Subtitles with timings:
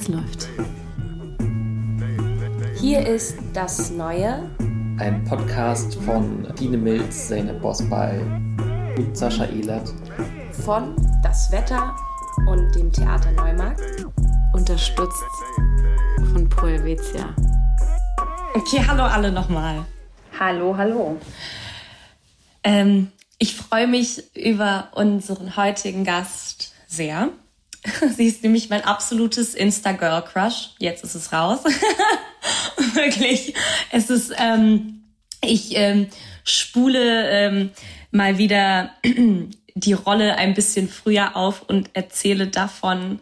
[0.00, 0.48] Es läuft.
[2.76, 4.48] Hier ist das Neue.
[4.98, 8.20] Ein Podcast von Dine Milz, Zeynep Bosbal
[8.96, 9.92] und Sascha Ehlert.
[10.52, 11.96] Von Das Wetter
[12.46, 14.06] und dem Theater Neumarkt.
[14.52, 15.24] Unterstützt
[16.32, 17.34] von Pro Helvetia.
[18.54, 19.84] Okay, hallo alle nochmal.
[20.38, 21.16] Hallo, hallo.
[22.62, 27.30] Ähm, ich freue mich über unseren heutigen Gast sehr.
[28.16, 30.74] Sie ist nämlich mein absolutes Insta-Girl-Crush.
[30.78, 31.60] Jetzt ist es raus.
[32.94, 33.54] Wirklich.
[33.90, 35.04] Es ist, ähm,
[35.42, 36.08] ich ähm,
[36.44, 37.70] spule ähm,
[38.10, 38.90] mal wieder
[39.74, 43.20] die Rolle ein bisschen früher auf und erzähle davon,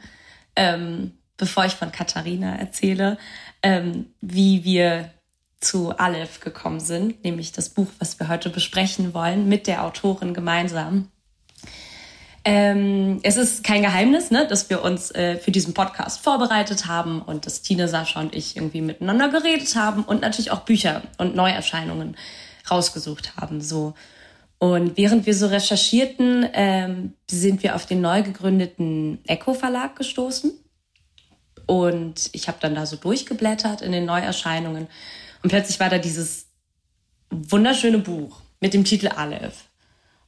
[0.55, 3.19] ähm, bevor ich von Katharina erzähle,
[3.63, 5.11] ähm, wie wir
[5.61, 10.35] zu Aleph gekommen sind, nämlich das Buch, was wir heute besprechen wollen, mit der Autorin
[10.35, 11.09] gemeinsam.
[12.49, 17.21] Ähm, es ist kein Geheimnis, ne, dass wir uns äh, für diesen Podcast vorbereitet haben
[17.21, 21.35] und dass Tine, Sascha und ich irgendwie miteinander geredet haben und natürlich auch Bücher und
[21.35, 22.17] Neuerscheinungen
[22.71, 23.61] rausgesucht haben.
[23.61, 23.95] So.
[24.59, 30.53] Und während wir so recherchierten, ähm, sind wir auf den neu gegründeten Echo Verlag gestoßen.
[31.67, 34.87] Und ich habe dann da so durchgeblättert in den Neuerscheinungen.
[35.43, 36.47] Und plötzlich war da dieses
[37.31, 39.65] wunderschöne Buch mit dem Titel Aleph.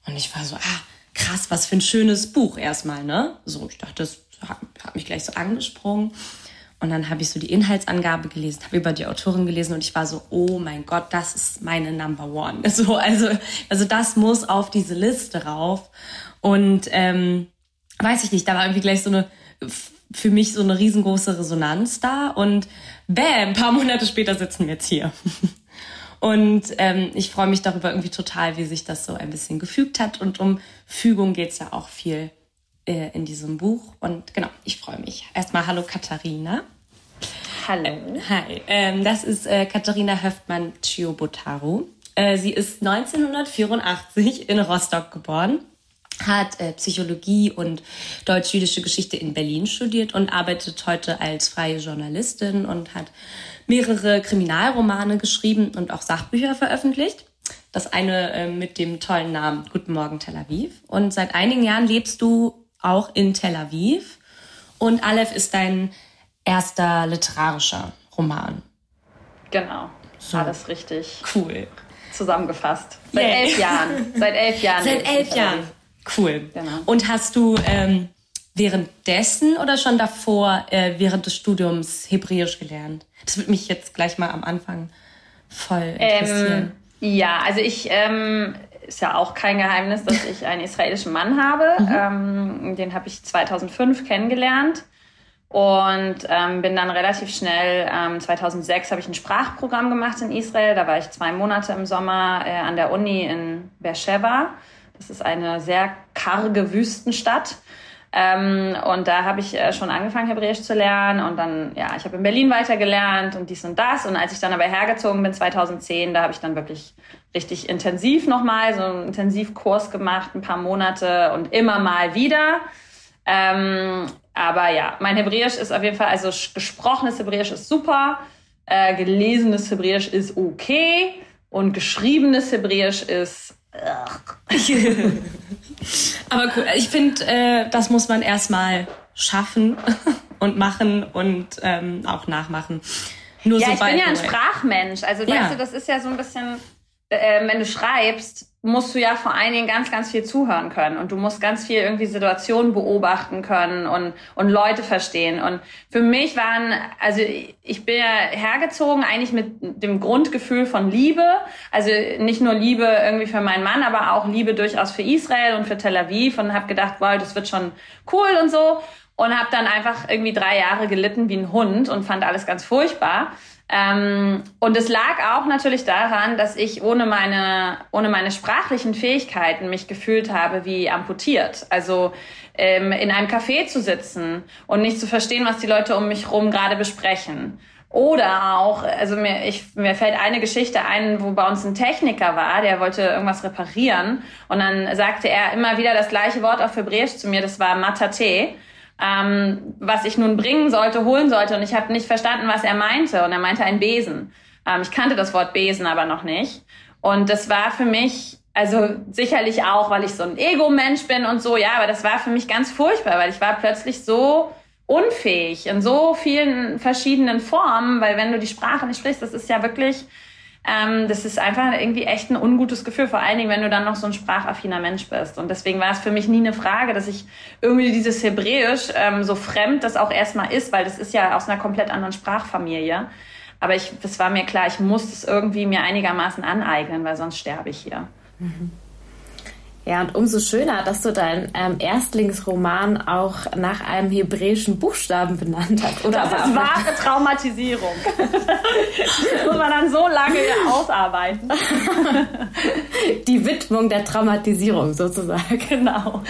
[0.05, 0.81] Und ich war so, ah,
[1.19, 3.37] krass, was für ein schönes Buch erstmal, ne?
[3.45, 6.13] So, ich dachte, das hat, hat mich gleich so angesprungen.
[6.81, 9.97] Und dann habe ich so die Inhaltsangabe gelesen, habe über die Autorin gelesen und ich
[9.97, 12.61] war so, oh mein Gott, das ist meine Number One.
[12.71, 13.29] So, also,
[13.69, 15.91] also das muss auf diese Liste rauf.
[16.41, 17.49] Und ähm,
[17.99, 19.29] weiß ich nicht, da war irgendwie gleich so eine
[20.13, 22.67] für mich so eine riesengroße Resonanz da und
[23.09, 25.13] bam, ein paar Monate später sitzen wir jetzt hier.
[26.21, 30.01] Und ähm, ich freue mich darüber irgendwie total, wie sich das so ein bisschen gefügt
[30.01, 30.21] hat.
[30.21, 32.31] Und um Fügung geht's ja auch viel
[32.87, 33.95] äh, in diesem Buch.
[34.01, 35.27] Und genau, ich freue mich.
[35.35, 36.63] Erstmal hallo Katharina.
[37.67, 37.85] Hallo.
[37.85, 41.85] Äh, hi, ähm, das ist äh, Katharina Höftmann-Chiobotaru.
[42.15, 45.61] Äh, sie ist 1984 in Rostock geboren
[46.29, 47.83] hat äh, Psychologie und
[48.25, 53.07] deutsch-jüdische Geschichte in Berlin studiert und arbeitet heute als freie Journalistin und hat
[53.67, 57.25] mehrere Kriminalromane geschrieben und auch Sachbücher veröffentlicht.
[57.73, 60.83] Das eine äh, mit dem tollen Namen Guten Morgen Tel Aviv.
[60.87, 64.19] Und seit einigen Jahren lebst du auch in Tel Aviv.
[64.79, 65.91] Und Aleph ist dein
[66.45, 68.63] erster literarischer Roman.
[69.51, 70.39] Genau, so.
[70.39, 71.23] alles richtig.
[71.35, 71.67] Cool.
[72.13, 72.99] Zusammengefasst.
[73.13, 73.35] Seit yeah.
[73.35, 74.15] elf Jahren.
[74.17, 74.85] Seit elf Jahren.
[74.85, 75.78] Seit elf Jahren.
[76.17, 76.51] Cool.
[76.55, 76.71] Genau.
[76.87, 78.09] Und hast du ähm,
[78.55, 83.07] währenddessen oder schon davor äh, während des Studiums Hebräisch gelernt?
[83.25, 84.91] Das würde mich jetzt gleich mal am Anfang
[85.49, 86.73] voll interessieren.
[87.01, 88.55] Ähm, ja, also ich ähm,
[88.87, 91.65] ist ja auch kein Geheimnis, dass ich einen israelischen Mann habe.
[91.79, 92.69] Mhm.
[92.71, 94.85] Ähm, den habe ich 2005 kennengelernt
[95.49, 100.75] und ähm, bin dann relativ schnell, ähm, 2006 habe ich ein Sprachprogramm gemacht in Israel.
[100.75, 104.51] Da war ich zwei Monate im Sommer äh, an der Uni in Beersheba.
[104.99, 107.57] Das ist eine sehr karge Wüstenstadt.
[108.11, 111.21] Ähm, und da habe ich äh, schon angefangen, Hebräisch zu lernen.
[111.21, 114.07] Und dann, ja, ich habe in Berlin weitergelernt und dies und das.
[114.07, 116.95] Und als ich dann aber hergezogen bin, 2010, da habe ich dann wirklich
[117.35, 122.61] richtig intensiv nochmal so einen Intensivkurs gemacht, ein paar Monate und immer mal wieder.
[123.27, 128.21] Ähm, aber ja, mein Hebräisch ist auf jeden Fall, also gesprochenes Hebräisch ist super,
[128.65, 131.15] äh, gelesenes Hebräisch ist okay
[131.51, 133.58] und geschriebenes Hebräisch ist
[136.31, 139.77] Aber cool, ich finde, äh, das muss man erstmal schaffen
[140.39, 142.81] und machen und ähm, auch nachmachen.
[143.45, 145.05] Nur ja, so ich bin ja ein Sprachmensch.
[145.05, 145.43] Also ja.
[145.43, 146.57] weißt du, das ist ja so ein bisschen,
[147.09, 150.99] äh, wenn du schreibst, musst du ja vor allen Dingen ganz, ganz viel zuhören können
[150.99, 155.43] und du musst ganz viel irgendwie Situationen beobachten können und, und Leute verstehen.
[155.43, 157.21] Und für mich waren, also
[157.63, 161.25] ich bin ja hergezogen eigentlich mit dem Grundgefühl von Liebe.
[161.73, 165.67] Also nicht nur Liebe irgendwie für meinen Mann, aber auch Liebe durchaus für Israel und
[165.67, 167.73] für Tel Aviv und habe gedacht, wow, das wird schon
[168.13, 168.83] cool und so.
[169.17, 172.65] Und habe dann einfach irgendwie drei Jahre gelitten wie ein Hund und fand alles ganz
[172.65, 173.33] furchtbar.
[173.71, 179.69] Ähm, und es lag auch natürlich daran, dass ich ohne meine, ohne meine sprachlichen Fähigkeiten
[179.69, 181.67] mich gefühlt habe wie amputiert.
[181.69, 182.13] Also
[182.57, 186.27] ähm, in einem Café zu sitzen und nicht zu verstehen, was die Leute um mich
[186.27, 187.59] herum gerade besprechen.
[187.91, 192.37] Oder auch, also mir, ich, mir fällt eine Geschichte ein, wo bei uns ein Techniker
[192.37, 196.77] war, der wollte irgendwas reparieren und dann sagte er immer wieder das gleiche Wort auf
[196.77, 198.51] Hebräisch zu mir, das war Matate
[199.01, 201.57] ähm, was ich nun bringen sollte, holen sollte.
[201.57, 203.25] Und ich habe nicht verstanden, was er meinte.
[203.25, 204.33] Und er meinte ein Besen.
[204.67, 206.63] Ähm, ich kannte das Wort Besen aber noch nicht.
[207.01, 211.41] Und das war für mich, also sicherlich auch, weil ich so ein Ego-Mensch bin und
[211.41, 214.53] so, ja, aber das war für mich ganz furchtbar, weil ich war plötzlich so
[214.87, 219.49] unfähig in so vielen verschiedenen Formen, weil wenn du die Sprache nicht sprichst, das ist
[219.49, 220.07] ja wirklich,
[220.69, 223.85] ähm, das ist einfach irgendwie echt ein ungutes Gefühl, vor allen Dingen, wenn du dann
[223.85, 225.39] noch so ein sprachaffiner Mensch bist.
[225.39, 227.25] Und deswegen war es für mich nie eine Frage, dass ich
[227.61, 231.49] irgendwie dieses Hebräisch ähm, so fremd das auch erstmal ist, weil das ist ja aus
[231.49, 233.07] einer komplett anderen Sprachfamilie.
[233.61, 237.71] Aber das war mir klar, ich muss es irgendwie mir einigermaßen aneignen, weil sonst sterbe
[237.71, 238.07] ich hier.
[238.39, 238.71] Mhm.
[239.89, 245.83] Ja, und umso schöner, dass du deinen ähm, Erstlingsroman auch nach einem hebräischen Buchstaben benannt
[245.83, 246.05] hast.
[246.05, 247.95] Oder das ist wahre Traumatisierung.
[248.05, 250.41] das muss man dann so lange
[250.71, 251.51] ausarbeiten.
[253.27, 255.59] Die Widmung der Traumatisierung sozusagen.
[255.71, 256.23] Genau.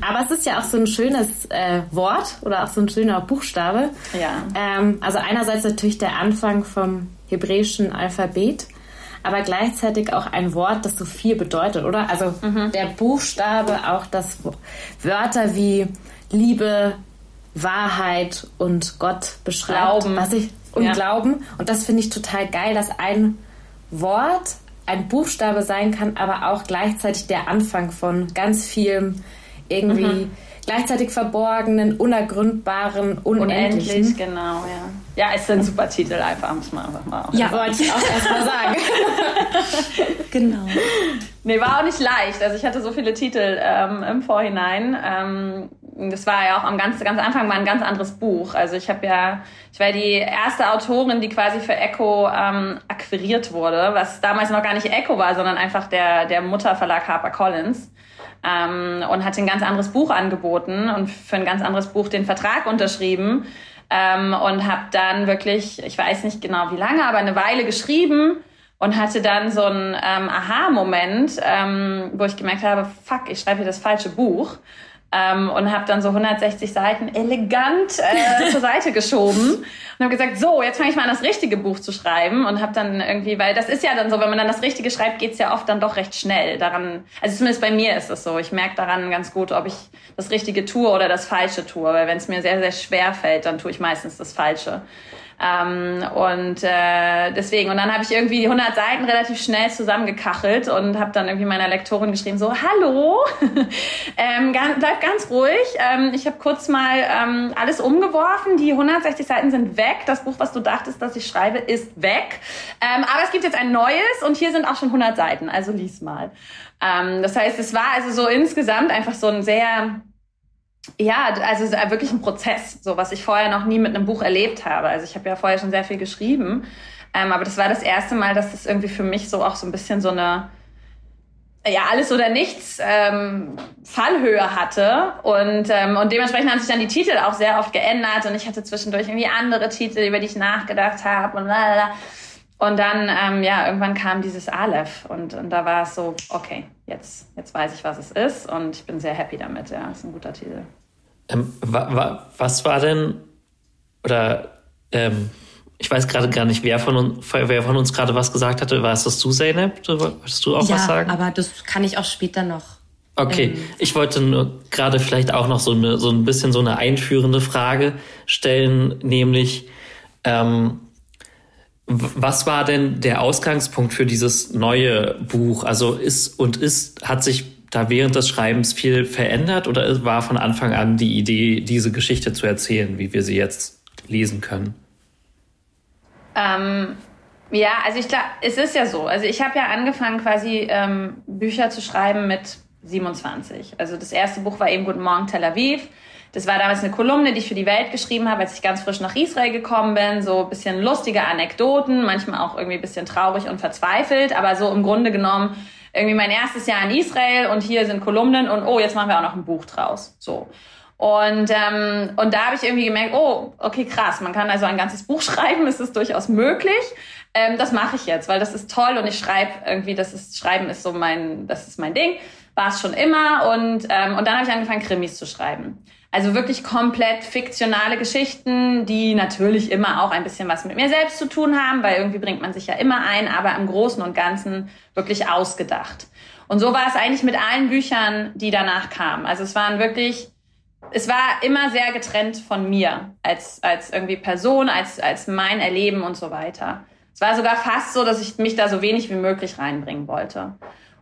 [0.00, 3.20] Aber es ist ja auch so ein schönes äh, Wort oder auch so ein schöner
[3.20, 3.90] Buchstabe.
[4.20, 4.42] Ja.
[4.56, 8.66] Ähm, also einerseits natürlich der Anfang vom hebräischen Alphabet
[9.24, 12.08] aber gleichzeitig auch ein Wort, das so viel bedeutet, oder?
[12.10, 12.70] Also mhm.
[12.72, 14.38] der Buchstabe, auch das
[15.02, 15.88] Wörter wie
[16.30, 16.94] Liebe,
[17.54, 20.16] Wahrheit und Gott beschreibt, Glauben.
[20.16, 20.92] was ich und ja.
[20.92, 21.44] Glauben.
[21.56, 23.38] Und das finde ich total geil, dass ein
[23.90, 24.56] Wort
[24.86, 29.22] ein Buchstabe sein kann, aber auch gleichzeitig der Anfang von ganz vielem
[29.68, 30.26] irgendwie.
[30.26, 30.30] Mhm
[30.66, 33.96] gleichzeitig verborgenen, unergründbaren, unendlichen.
[34.02, 34.88] Unendlich, genau, ja.
[35.16, 38.02] Ja, ist ein super Titel einfach, muss man einfach mal auch Ja, wollte ich auch
[38.02, 38.76] erstmal sagen.
[40.32, 40.66] genau.
[41.44, 42.42] Nee, war auch nicht leicht.
[42.42, 44.96] Also ich hatte so viele Titel ähm, im Vorhinein.
[45.04, 45.68] Ähm,
[46.10, 48.54] das war ja auch am ganz, ganz Anfang mal ein ganz anderes Buch.
[48.54, 53.52] Also ich habe ja, ich war die erste Autorin, die quasi für Echo ähm, akquiriert
[53.52, 57.92] wurde, was damals noch gar nicht Echo war, sondern einfach der, der Mutterverlag HarperCollins
[58.44, 62.24] ähm, und hat ein ganz anderes Buch angeboten und für ein ganz anderes Buch den
[62.24, 63.46] Vertrag unterschrieben.
[63.90, 68.38] Ähm, und habe dann wirklich, ich weiß nicht genau wie lange, aber eine Weile geschrieben
[68.78, 73.58] und hatte dann so einen ähm, Aha-Moment, ähm, wo ich gemerkt habe, fuck, ich schreibe
[73.58, 74.56] hier das falsche Buch
[75.14, 79.64] ähm, und habe dann so 160 Seiten elegant äh, zur Seite geschoben
[79.98, 82.60] und habe gesagt, so, jetzt fange ich mal an, das richtige Buch zu schreiben und
[82.60, 85.20] habe dann irgendwie, weil das ist ja dann so, wenn man dann das Richtige schreibt,
[85.20, 86.58] geht's ja oft dann doch recht schnell.
[86.58, 88.38] Daran, also zumindest bei mir ist es so.
[88.38, 89.74] Ich merke daran ganz gut, ob ich
[90.16, 93.46] das Richtige tue oder das Falsche tue, weil wenn es mir sehr, sehr schwer fällt,
[93.46, 94.82] dann tue ich meistens das Falsche.
[95.44, 100.68] Ähm, und äh, deswegen, und dann habe ich irgendwie die 100 Seiten relativ schnell zusammengekachelt
[100.68, 103.18] und habe dann irgendwie meiner Lektorin geschrieben, so, hallo,
[104.16, 105.52] ähm, bleib ganz ruhig.
[105.78, 109.98] Ähm, ich habe kurz mal ähm, alles umgeworfen, die 160 Seiten sind weg.
[110.06, 112.40] Das Buch, was du dachtest, dass ich schreibe, ist weg.
[112.80, 115.72] Ähm, aber es gibt jetzt ein neues und hier sind auch schon 100 Seiten, also
[115.72, 116.30] lies mal.
[116.80, 120.00] Ähm, das heißt, es war also so insgesamt einfach so ein sehr
[120.98, 124.64] ja, also wirklich ein Prozess, so was ich vorher noch nie mit einem Buch erlebt
[124.64, 124.88] habe.
[124.88, 126.64] Also ich habe ja vorher schon sehr viel geschrieben,
[127.14, 129.66] ähm, aber das war das erste Mal, dass das irgendwie für mich so auch so
[129.66, 130.48] ein bisschen so eine
[131.66, 136.86] ja alles oder nichts ähm, Fallhöhe hatte und ähm, und dementsprechend haben sich dann die
[136.86, 140.36] Titel auch sehr oft geändert und ich hatte zwischendurch irgendwie andere Titel, über die ich
[140.36, 141.92] nachgedacht habe und lalala.
[142.66, 146.64] Und dann ähm, ja irgendwann kam dieses Aleph und und da war es so okay
[146.86, 149.70] jetzt, jetzt weiß ich, was es ist und ich bin sehr happy damit.
[149.70, 150.62] Ja, ist ein guter Titel.
[151.28, 153.14] Ähm, wa, wa, was war denn,
[154.04, 154.62] oder
[154.92, 155.30] ähm,
[155.78, 158.82] ich weiß gerade gar nicht, wer von, uns, wer von uns gerade was gesagt hatte.
[158.82, 159.86] War es das du, Zeynep?
[159.88, 161.10] Wolltest du auch ja, was sagen?
[161.10, 162.62] aber das kann ich auch später noch.
[163.16, 166.58] Okay, ähm, ich wollte nur gerade vielleicht auch noch so, eine, so ein bisschen so
[166.58, 167.94] eine einführende Frage
[168.26, 169.68] stellen, nämlich
[170.24, 170.80] ähm,
[171.86, 175.64] was war denn der Ausgangspunkt für dieses neue Buch?
[175.64, 180.36] Also ist und ist, hat sich da während des Schreibens viel verändert oder war von
[180.36, 184.74] Anfang an die Idee, diese Geschichte zu erzählen, wie wir sie jetzt lesen können?
[186.34, 186.96] Ähm,
[187.50, 189.06] ja, also ich glaube, es ist ja so.
[189.06, 193.74] Also ich habe ja angefangen, quasi ähm, Bücher zu schreiben mit 27.
[193.78, 195.88] Also das erste Buch war eben Guten Morgen Tel Aviv.
[196.34, 198.82] Das war damals eine Kolumne, die ich für die Welt geschrieben habe, als ich ganz
[198.82, 200.20] frisch nach Israel gekommen bin.
[200.20, 205.12] So bisschen lustige Anekdoten, manchmal auch irgendwie bisschen traurig und verzweifelt, aber so im Grunde
[205.12, 205.56] genommen
[205.92, 209.18] irgendwie mein erstes Jahr in Israel und hier sind Kolumnen und oh, jetzt machen wir
[209.18, 210.16] auch noch ein Buch draus.
[210.18, 210.48] So.
[210.96, 214.76] Und, ähm, und da habe ich irgendwie gemerkt, oh, okay, krass, man kann also ein
[214.76, 216.74] ganzes Buch schreiben, es ist durchaus möglich.
[217.32, 220.36] Ähm, das mache ich jetzt, weil das ist toll und ich schreibe irgendwie, das ist,
[220.36, 222.16] Schreiben ist so mein, das ist mein Ding,
[222.56, 223.52] war es schon immer.
[223.52, 225.84] Und, ähm, und dann habe ich angefangen, Krimis zu schreiben.
[226.14, 231.18] Also wirklich komplett fiktionale Geschichten, die natürlich immer auch ein bisschen was mit mir selbst
[231.18, 234.14] zu tun haben, weil irgendwie bringt man sich ja immer ein, aber im Großen und
[234.14, 236.06] Ganzen wirklich ausgedacht.
[236.46, 239.26] Und so war es eigentlich mit allen Büchern, die danach kamen.
[239.26, 240.28] Also es waren wirklich,
[240.92, 246.04] es war immer sehr getrennt von mir als, als irgendwie Person, als, als mein Erleben
[246.04, 246.84] und so weiter.
[247.12, 250.54] Es war sogar fast so, dass ich mich da so wenig wie möglich reinbringen wollte.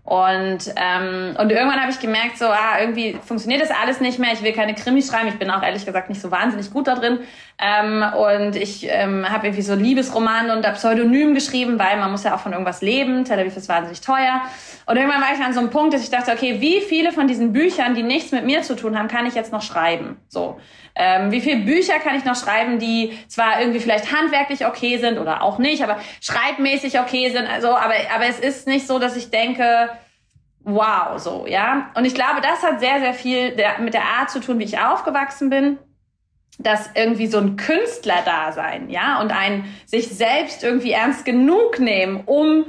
[0.04, 4.32] Und, ähm, und irgendwann habe ich gemerkt, so, ah, irgendwie funktioniert das alles nicht mehr.
[4.32, 5.28] Ich will keine Krimis schreiben.
[5.28, 7.20] Ich bin auch ehrlich gesagt nicht so wahnsinnig gut da drin.
[7.58, 12.34] Ähm, und ich ähm, habe irgendwie so Liebesromane unter Pseudonym geschrieben, weil man muss ja
[12.34, 13.24] auch von irgendwas leben.
[13.24, 14.40] Tel Aviv ist wahnsinnig teuer.
[14.86, 17.28] Und irgendwann war ich an so einem Punkt, dass ich dachte, okay, wie viele von
[17.28, 20.16] diesen Büchern, die nichts mit mir zu tun haben, kann ich jetzt noch schreiben?
[20.28, 20.58] So.
[20.94, 25.18] Ähm, wie viele Bücher kann ich noch schreiben, die zwar irgendwie vielleicht handwerklich okay sind
[25.18, 27.46] oder auch nicht, aber schreibmäßig okay sind.
[27.46, 29.88] Also, aber, aber es ist nicht so, dass ich denke,
[30.64, 31.90] wow, so, ja.
[31.94, 34.64] Und ich glaube, das hat sehr, sehr viel der, mit der Art zu tun, wie
[34.64, 35.78] ich aufgewachsen bin.
[36.58, 42.66] Dass irgendwie so ein Künstler-Dasein, ja, und ein sich selbst irgendwie ernst genug nehmen, um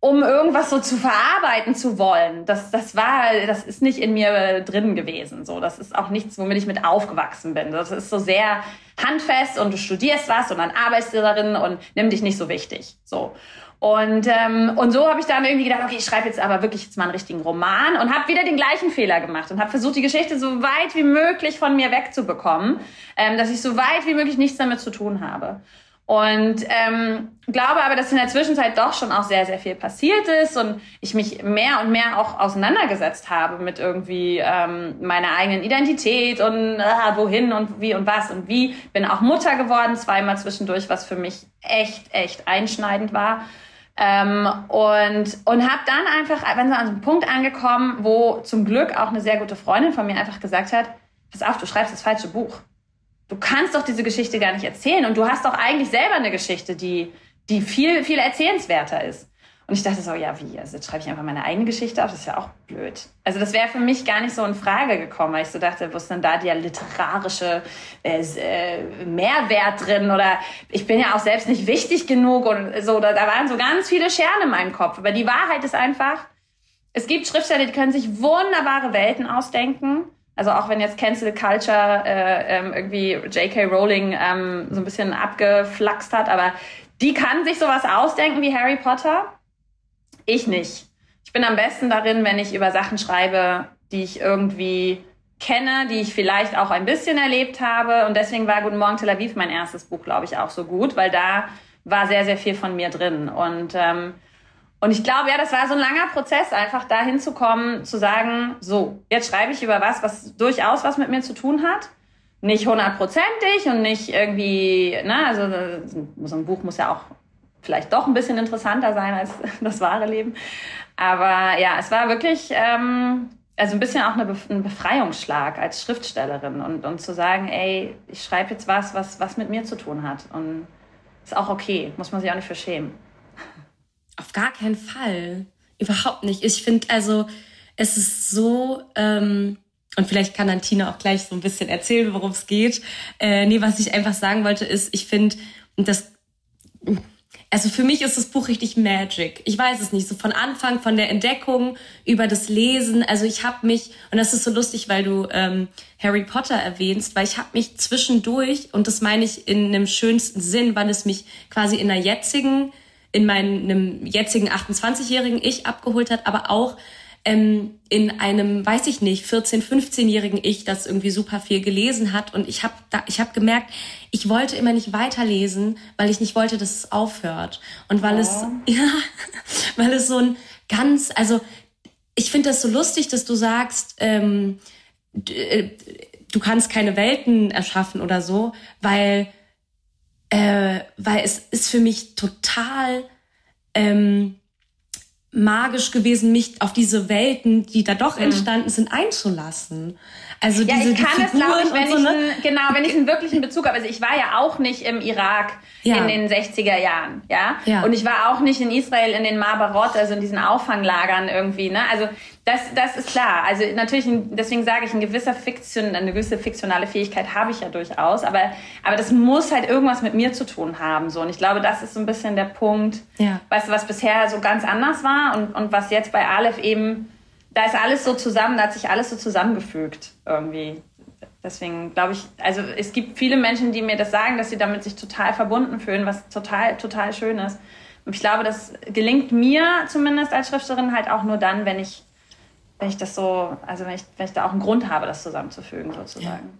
[0.00, 2.44] um irgendwas so zu verarbeiten zu wollen.
[2.44, 5.44] Das, das war, das ist nicht in mir drin gewesen.
[5.44, 7.72] So, das ist auch nichts, womit ich mit aufgewachsen bin.
[7.72, 8.62] Das ist so sehr
[9.04, 12.48] handfest und du studierst was und dann arbeitest du darin und nimm dich nicht so
[12.48, 12.96] wichtig.
[13.04, 13.34] So.
[13.80, 16.84] Und, ähm, und so habe ich dann irgendwie gedacht, okay, ich schreibe jetzt aber wirklich
[16.84, 19.94] jetzt mal einen richtigen Roman und habe wieder den gleichen Fehler gemacht und habe versucht,
[19.96, 22.80] die Geschichte so weit wie möglich von mir wegzubekommen,
[23.16, 25.60] ähm, dass ich so weit wie möglich nichts damit zu tun habe.
[26.08, 30.26] Und ähm, glaube aber, dass in der Zwischenzeit doch schon auch sehr, sehr viel passiert
[30.42, 35.62] ist und ich mich mehr und mehr auch auseinandergesetzt habe mit irgendwie ähm, meiner eigenen
[35.62, 38.74] Identität und äh, wohin und wie und was und wie.
[38.94, 43.42] Bin auch Mutter geworden, zweimal zwischendurch, was für mich echt, echt einschneidend war.
[43.98, 48.64] Ähm, und und habe dann einfach, wenn so an so einem Punkt angekommen, wo zum
[48.64, 50.86] Glück auch eine sehr gute Freundin von mir einfach gesagt hat,
[51.30, 52.60] pass auf, du schreibst das falsche Buch
[53.28, 56.30] du kannst doch diese Geschichte gar nicht erzählen und du hast doch eigentlich selber eine
[56.30, 57.12] Geschichte, die,
[57.48, 59.28] die viel, viel erzählenswerter ist.
[59.66, 60.58] Und ich dachte so, ja, wie?
[60.58, 63.06] Also jetzt schreibe ich einfach meine eigene Geschichte auf, das ist ja auch blöd.
[63.24, 65.92] Also das wäre für mich gar nicht so in Frage gekommen, weil ich so dachte,
[65.92, 67.62] wo ist denn da der literarische
[68.02, 70.10] äh, äh, Mehrwert drin?
[70.10, 70.38] Oder
[70.70, 72.98] ich bin ja auch selbst nicht wichtig genug und so.
[72.98, 74.96] Da, da waren so ganz viele Scheren in meinem Kopf.
[74.96, 76.24] Aber die Wahrheit ist einfach,
[76.94, 80.04] es gibt Schriftsteller, die können sich wunderbare Welten ausdenken
[80.38, 83.64] also auch wenn jetzt Cancel Culture äh, ähm, irgendwie J.K.
[83.64, 86.52] Rowling ähm, so ein bisschen abgeflaxt hat, aber
[87.00, 89.32] die kann sich sowas ausdenken wie Harry Potter.
[90.26, 90.86] Ich nicht.
[91.24, 95.02] Ich bin am besten darin, wenn ich über Sachen schreibe, die ich irgendwie
[95.40, 98.06] kenne, die ich vielleicht auch ein bisschen erlebt habe.
[98.06, 100.96] Und deswegen war Guten Morgen Tel Aviv mein erstes Buch, glaube ich, auch so gut,
[100.96, 101.48] weil da
[101.84, 103.28] war sehr, sehr viel von mir drin.
[103.28, 104.14] Und ähm,
[104.80, 107.98] und ich glaube, ja, das war so ein langer Prozess, einfach dahin zu kommen, zu
[107.98, 111.88] sagen, so, jetzt schreibe ich über was, was durchaus was mit mir zu tun hat.
[112.40, 115.50] Nicht hundertprozentig und nicht irgendwie, ne, also
[116.24, 117.00] so ein Buch muss ja auch
[117.60, 120.34] vielleicht doch ein bisschen interessanter sein als das wahre Leben.
[120.94, 125.82] Aber ja, es war wirklich, ähm, also ein bisschen auch eine Be ein Befreiungsschlag als
[125.82, 129.76] Schriftstellerin und, und zu sagen, ey, ich schreibe jetzt was, was, was mit mir zu
[129.76, 130.24] tun hat.
[130.32, 130.68] Und
[131.24, 132.92] ist auch okay, muss man sich auch nicht für schämen.
[134.18, 135.46] Auf gar keinen Fall.
[135.78, 136.44] Überhaupt nicht.
[136.44, 137.26] Ich finde, also,
[137.76, 139.58] es ist so, ähm,
[139.96, 142.82] und vielleicht kann dann Tina auch gleich so ein bisschen erzählen, worum es geht.
[143.18, 145.36] Äh, nee, was ich einfach sagen wollte, ist, ich finde,
[145.76, 146.12] das,
[147.50, 149.42] also für mich ist das Buch richtig Magic.
[149.44, 153.02] Ich weiß es nicht, so von Anfang, von der Entdeckung über das Lesen.
[153.02, 157.16] Also ich habe mich, und das ist so lustig, weil du ähm, Harry Potter erwähnst,
[157.16, 161.04] weil ich habe mich zwischendurch, und das meine ich in einem schönsten Sinn, weil es
[161.04, 162.72] mich quasi in der jetzigen
[163.12, 166.76] in meinem jetzigen 28-jährigen Ich abgeholt hat, aber auch
[167.24, 172.34] ähm, in einem, weiß ich nicht, 14-, 15-jährigen Ich, das irgendwie super viel gelesen hat.
[172.34, 172.74] Und ich habe
[173.06, 173.70] ich hab gemerkt,
[174.10, 177.60] ich wollte immer nicht weiterlesen, weil ich nicht wollte, dass es aufhört.
[177.88, 178.20] Und weil oh.
[178.20, 178.28] es,
[178.66, 178.88] ja,
[179.76, 180.36] weil es so ein
[180.68, 181.40] ganz, also
[182.14, 184.58] ich finde das so lustig, dass du sagst, ähm,
[185.28, 185.70] äh,
[186.32, 189.28] du kannst keine Welten erschaffen oder so, weil
[190.30, 193.04] äh, weil es ist für mich total
[193.74, 194.36] ähm,
[195.30, 198.24] magisch gewesen, mich auf diese Welten, die da doch mhm.
[198.24, 199.98] entstanden sind, einzulassen.
[200.40, 202.08] Also ja, diese ich kann es, glaube ich, wenn so, ich ne?
[202.10, 203.76] einen, genau, wenn ich einen wirklichen Bezug habe.
[203.76, 205.96] Also ich war ja auch nicht im Irak ja.
[205.96, 207.56] in den 60er Jahren, ja?
[207.64, 207.82] ja?
[207.82, 211.70] Und ich war auch nicht in Israel in den Mabarot, also in diesen Auffanglagern irgendwie,
[211.70, 211.80] ne?
[211.90, 212.08] Also
[212.48, 213.44] das, das ist klar.
[213.46, 217.68] Also natürlich, deswegen sage ich, ein gewisser Fiktion, eine gewisse fiktionale Fähigkeit habe ich ja
[217.68, 218.52] durchaus, aber,
[218.82, 221.10] aber das muss halt irgendwas mit mir zu tun haben.
[221.10, 221.20] So.
[221.20, 223.40] Und ich glaube, das ist so ein bisschen der Punkt, ja.
[223.50, 227.12] weißt du, was bisher so ganz anders war und, und was jetzt bei Aleph eben,
[227.50, 230.80] da ist alles so zusammen, da hat sich alles so zusammengefügt irgendwie.
[231.44, 234.84] Deswegen glaube ich, also es gibt viele Menschen, die mir das sagen, dass sie damit
[234.84, 237.58] sich total verbunden fühlen, was total, total schön ist.
[238.06, 242.04] Und ich glaube, das gelingt mir zumindest als Schriftstellerin halt auch nur dann, wenn ich
[242.78, 245.22] wenn ich das so, also wenn ich, wenn ich da auch einen Grund habe, das
[245.22, 246.26] zusammenzufügen, sozusagen.
[246.26, 246.58] Ja.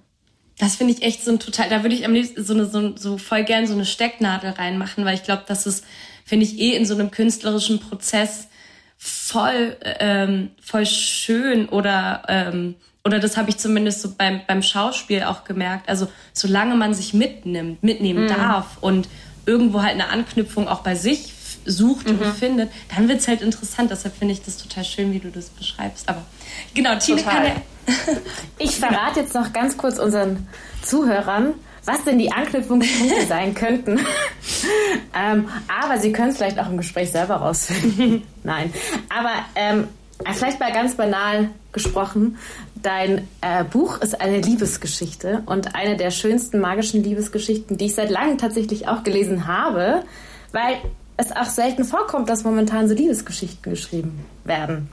[0.59, 2.97] Das finde ich echt so ein total, da würde ich am liebsten so, eine, so,
[2.97, 5.85] so voll gern so eine Stecknadel reinmachen, weil ich glaube, das ist,
[6.25, 8.49] finde ich, eh in so einem künstlerischen Prozess
[8.97, 15.23] voll, ähm, voll schön oder, ähm, oder das habe ich zumindest so beim, beim Schauspiel
[15.23, 15.89] auch gemerkt.
[15.89, 18.29] Also solange man sich mitnimmt, mitnehmen mhm.
[18.29, 19.09] darf und
[19.47, 21.33] irgendwo halt eine Anknüpfung auch bei sich
[21.65, 22.19] sucht mhm.
[22.19, 23.91] und findet, dann wird es halt interessant.
[23.91, 26.09] Deshalb finde ich das total schön, wie du das beschreibst.
[26.09, 26.25] Aber
[26.75, 27.53] genau, Tine kann ja
[28.59, 30.47] Ich verrate jetzt noch ganz kurz unseren
[30.83, 33.99] Zuhörern, was denn die Anknüpfungspunkte sein könnten.
[35.15, 35.49] ähm,
[35.83, 38.23] aber sie können es vielleicht auch im Gespräch selber rausfinden.
[38.45, 38.73] Nein.
[39.09, 39.88] Aber ähm,
[40.35, 42.38] vielleicht mal ganz banal gesprochen,
[42.83, 48.11] dein äh, Buch ist eine Liebesgeschichte und eine der schönsten magischen Liebesgeschichten, die ich seit
[48.11, 50.05] langem tatsächlich auch gelesen habe,
[50.53, 50.79] weil
[51.19, 54.89] es auch selten vorkommt, dass momentan so Liebesgeschichten geschrieben werden.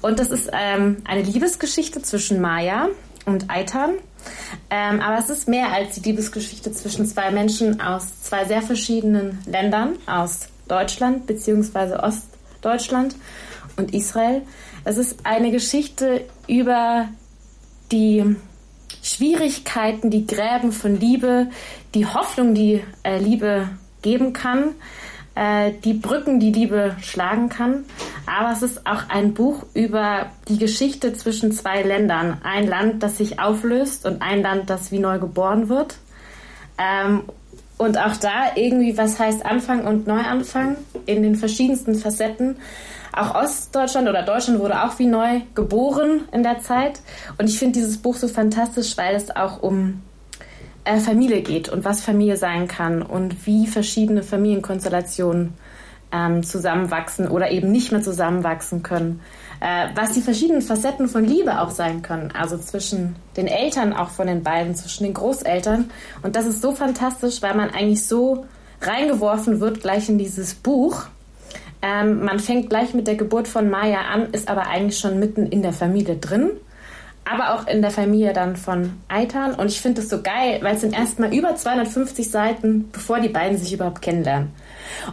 [0.00, 2.88] Und das ist ähm, eine Liebesgeschichte zwischen Maya
[3.26, 3.92] und Eitan.
[4.70, 9.38] Ähm, aber es ist mehr als die Liebesgeschichte zwischen zwei Menschen aus zwei sehr verschiedenen
[9.46, 11.96] Ländern, aus Deutschland bzw.
[11.96, 13.14] Ostdeutschland
[13.76, 14.42] und Israel.
[14.84, 17.08] Es ist eine Geschichte über
[17.92, 18.34] die
[19.02, 21.48] Schwierigkeiten, die Gräben von Liebe,
[21.94, 23.68] die Hoffnung, die äh, Liebe
[24.02, 24.74] geben kann,
[25.36, 27.84] äh, die Brücken, die Liebe schlagen kann.
[28.26, 32.38] Aber es ist auch ein Buch über die Geschichte zwischen zwei Ländern.
[32.42, 35.96] Ein Land, das sich auflöst und ein Land, das wie neu geboren wird.
[36.78, 37.22] Ähm,
[37.78, 42.56] und auch da irgendwie, was heißt Anfang und Neuanfang in den verschiedensten Facetten.
[43.12, 47.00] Auch Ostdeutschland oder Deutschland wurde auch wie neu geboren in der Zeit.
[47.38, 50.02] Und ich finde dieses Buch so fantastisch, weil es auch um
[50.86, 55.54] äh, Familie geht und was Familie sein kann und wie verschiedene Familienkonstellationen
[56.12, 59.20] ähm, zusammenwachsen oder eben nicht mehr zusammenwachsen können.
[59.60, 64.10] Äh, was die verschiedenen Facetten von Liebe auch sein können, also zwischen den Eltern auch
[64.10, 65.90] von den beiden, zwischen den Großeltern.
[66.22, 68.46] Und das ist so fantastisch, weil man eigentlich so
[68.80, 71.06] reingeworfen wird gleich in dieses Buch.
[71.82, 75.46] Ähm, man fängt gleich mit der Geburt von Maya an, ist aber eigentlich schon mitten
[75.46, 76.50] in der Familie drin
[77.28, 79.54] aber auch in der Familie dann von Eitan.
[79.54, 83.28] Und ich finde das so geil, weil es sind erstmal über 250 Seiten, bevor die
[83.28, 84.52] beiden sich überhaupt kennenlernen.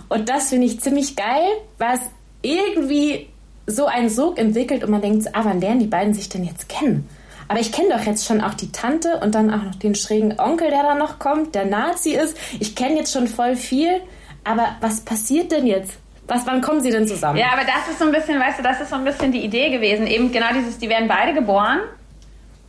[0.10, 1.48] Und das finde ich ziemlich geil,
[1.80, 2.02] weil es
[2.44, 3.28] irgendwie
[3.66, 6.70] so einen Sog entwickelt und man denkt, ah, wann lernen die beiden sich denn jetzt
[6.70, 7.10] kennen?
[7.48, 10.40] Aber ich kenne doch jetzt schon auch die Tante und dann auch noch den schrägen
[10.40, 12.38] Onkel, der da noch kommt, der Nazi ist.
[12.60, 14.02] Ich kenne jetzt schon voll viel.
[14.44, 15.98] Aber was passiert denn jetzt?
[16.28, 17.38] Was, wann kommen sie denn zusammen?
[17.38, 19.44] Ja, aber das ist so ein bisschen, weißt du, das ist so ein bisschen die
[19.44, 20.08] Idee gewesen.
[20.08, 21.80] Eben genau dieses, die werden beide geboren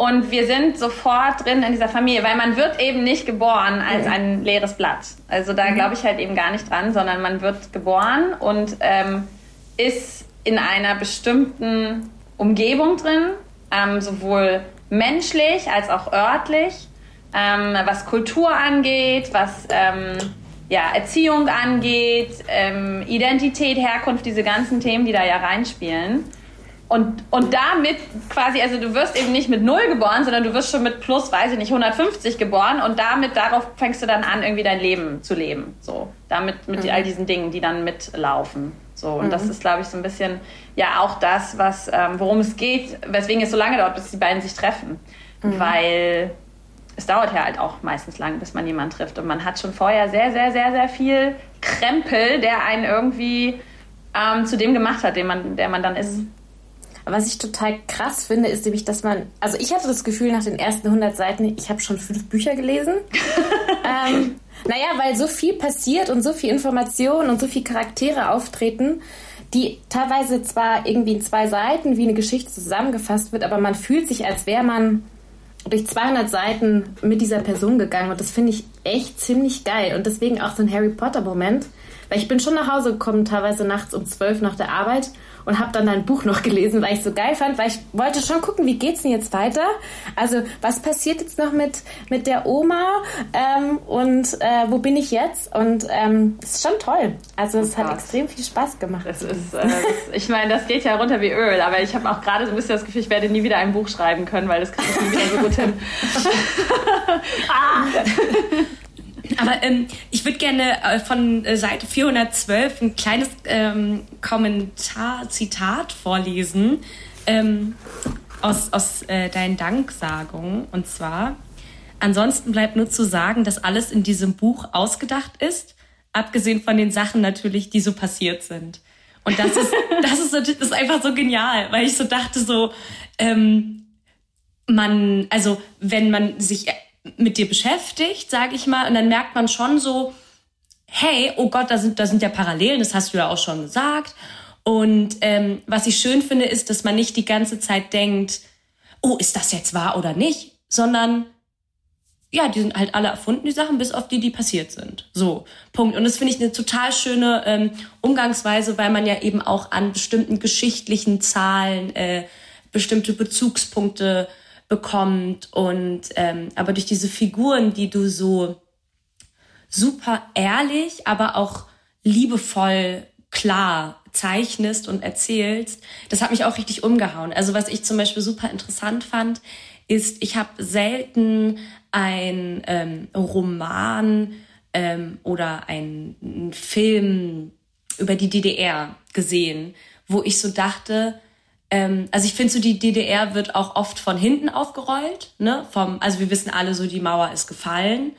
[0.04, 4.06] und wir sind sofort drin in dieser Familie, weil man wird eben nicht geboren als
[4.06, 5.06] ein leeres Blatt.
[5.28, 5.74] Also da mhm.
[5.76, 9.26] glaube ich halt eben gar nicht dran, sondern man wird geboren und ähm,
[9.78, 13.30] ist in einer bestimmten Umgebung drin,
[13.70, 16.88] ähm, sowohl menschlich als auch örtlich,
[17.32, 20.18] ähm, was Kultur angeht, was ähm,
[20.68, 26.24] ja, Erziehung angeht, ähm, Identität, Herkunft, diese ganzen Themen, die da ja reinspielen.
[26.94, 27.96] Und, und damit
[28.28, 31.32] quasi, also du wirst eben nicht mit null geboren, sondern du wirst schon mit plus,
[31.32, 35.20] weiß ich nicht, 150 geboren und damit darauf fängst du dann an, irgendwie dein Leben
[35.20, 35.74] zu leben.
[35.80, 36.90] So, damit mit mhm.
[36.90, 38.70] all diesen Dingen, die dann mitlaufen.
[38.94, 39.30] So, und mhm.
[39.30, 40.38] das ist, glaube ich, so ein bisschen
[40.76, 44.16] ja auch das, was, ähm, worum es geht, weswegen es so lange dauert, bis die
[44.16, 45.00] beiden sich treffen.
[45.42, 45.58] Mhm.
[45.58, 46.30] Weil
[46.94, 49.18] es dauert ja halt auch meistens lang, bis man jemanden trifft.
[49.18, 53.60] Und man hat schon vorher sehr, sehr, sehr, sehr viel Krempel, der einen irgendwie
[54.14, 56.20] ähm, zu dem gemacht hat, den man, der man dann ist.
[57.06, 60.44] Was ich total krass finde, ist nämlich, dass man, also ich hatte das Gefühl nach
[60.44, 62.94] den ersten 100 Seiten, ich habe schon fünf Bücher gelesen.
[63.84, 64.36] ähm,
[64.66, 69.02] naja, weil so viel passiert und so viel Information und so viele Charaktere auftreten,
[69.52, 74.08] die teilweise zwar irgendwie in zwei Seiten wie eine Geschichte zusammengefasst wird, aber man fühlt
[74.08, 75.04] sich, als wäre man
[75.68, 78.10] durch 200 Seiten mit dieser Person gegangen.
[78.10, 79.96] Und das finde ich echt ziemlich geil.
[79.96, 81.66] Und deswegen auch so ein Harry Potter Moment,
[82.08, 85.10] weil ich bin schon nach Hause gekommen, teilweise nachts um 12 nach der Arbeit
[85.44, 88.20] und habe dann dein Buch noch gelesen, weil ich so geil fand, weil ich wollte
[88.22, 89.66] schon gucken, wie geht's denn jetzt weiter?
[90.16, 93.02] Also was passiert jetzt noch mit mit der Oma
[93.32, 95.54] ähm, und äh, wo bin ich jetzt?
[95.54, 97.14] Und ähm, es ist schon toll.
[97.36, 99.06] Also es hat extrem viel Spaß gemacht.
[99.08, 99.66] Es ist, äh,
[100.12, 102.56] ich meine, das geht ja runter wie Öl, aber ich habe auch gerade so ein
[102.56, 105.00] bisschen das Gefühl, ich werde nie wieder ein Buch schreiben können, weil das kriege ich
[105.00, 105.72] nie wieder so gut hin.
[107.48, 107.84] ah.
[109.38, 115.92] Aber ähm, ich würde gerne äh, von äh, Seite 412 ein kleines ähm, Kommentar, Zitat
[115.92, 116.80] vorlesen
[117.26, 117.74] ähm,
[118.42, 120.66] aus, aus äh, deinen Danksagungen.
[120.72, 121.36] Und zwar,
[122.00, 125.74] ansonsten bleibt nur zu sagen, dass alles in diesem Buch ausgedacht ist,
[126.12, 128.80] abgesehen von den Sachen natürlich, die so passiert sind.
[129.24, 132.72] Und das ist, das ist, das ist einfach so genial, weil ich so dachte so,
[133.18, 133.86] ähm,
[134.66, 136.66] man, also wenn man sich
[137.16, 140.14] mit dir beschäftigt, sage ich mal, und dann merkt man schon so,
[140.86, 143.62] hey, oh Gott, da sind, da sind ja Parallelen, das hast du ja auch schon
[143.62, 144.14] gesagt.
[144.62, 148.40] Und ähm, was ich schön finde, ist, dass man nicht die ganze Zeit denkt,
[149.02, 151.26] oh, ist das jetzt wahr oder nicht, sondern
[152.30, 155.08] ja, die sind halt alle erfunden, die Sachen, bis auf die, die passiert sind.
[155.12, 155.96] So, Punkt.
[155.96, 159.92] Und das finde ich eine total schöne ähm, Umgangsweise, weil man ja eben auch an
[159.92, 162.24] bestimmten geschichtlichen Zahlen äh,
[162.72, 164.26] bestimmte Bezugspunkte
[164.74, 165.52] bekommt.
[165.52, 168.60] Und ähm, aber durch diese Figuren, die du so
[169.68, 171.66] super ehrlich, aber auch
[172.02, 177.32] liebevoll klar zeichnest und erzählst, das hat mich auch richtig umgehauen.
[177.32, 179.40] Also was ich zum Beispiel super interessant fand,
[179.86, 181.58] ist, ich habe selten
[181.90, 184.32] ein ähm, Roman
[184.72, 187.52] ähm, oder ein Film
[187.98, 189.74] über die DDR gesehen,
[190.08, 191.20] wo ich so dachte,
[191.74, 195.66] ähm, also ich finde so, die DDR wird auch oft von hinten aufgerollt, ne?
[195.72, 198.12] Vom, also wir wissen alle so, die Mauer ist gefallen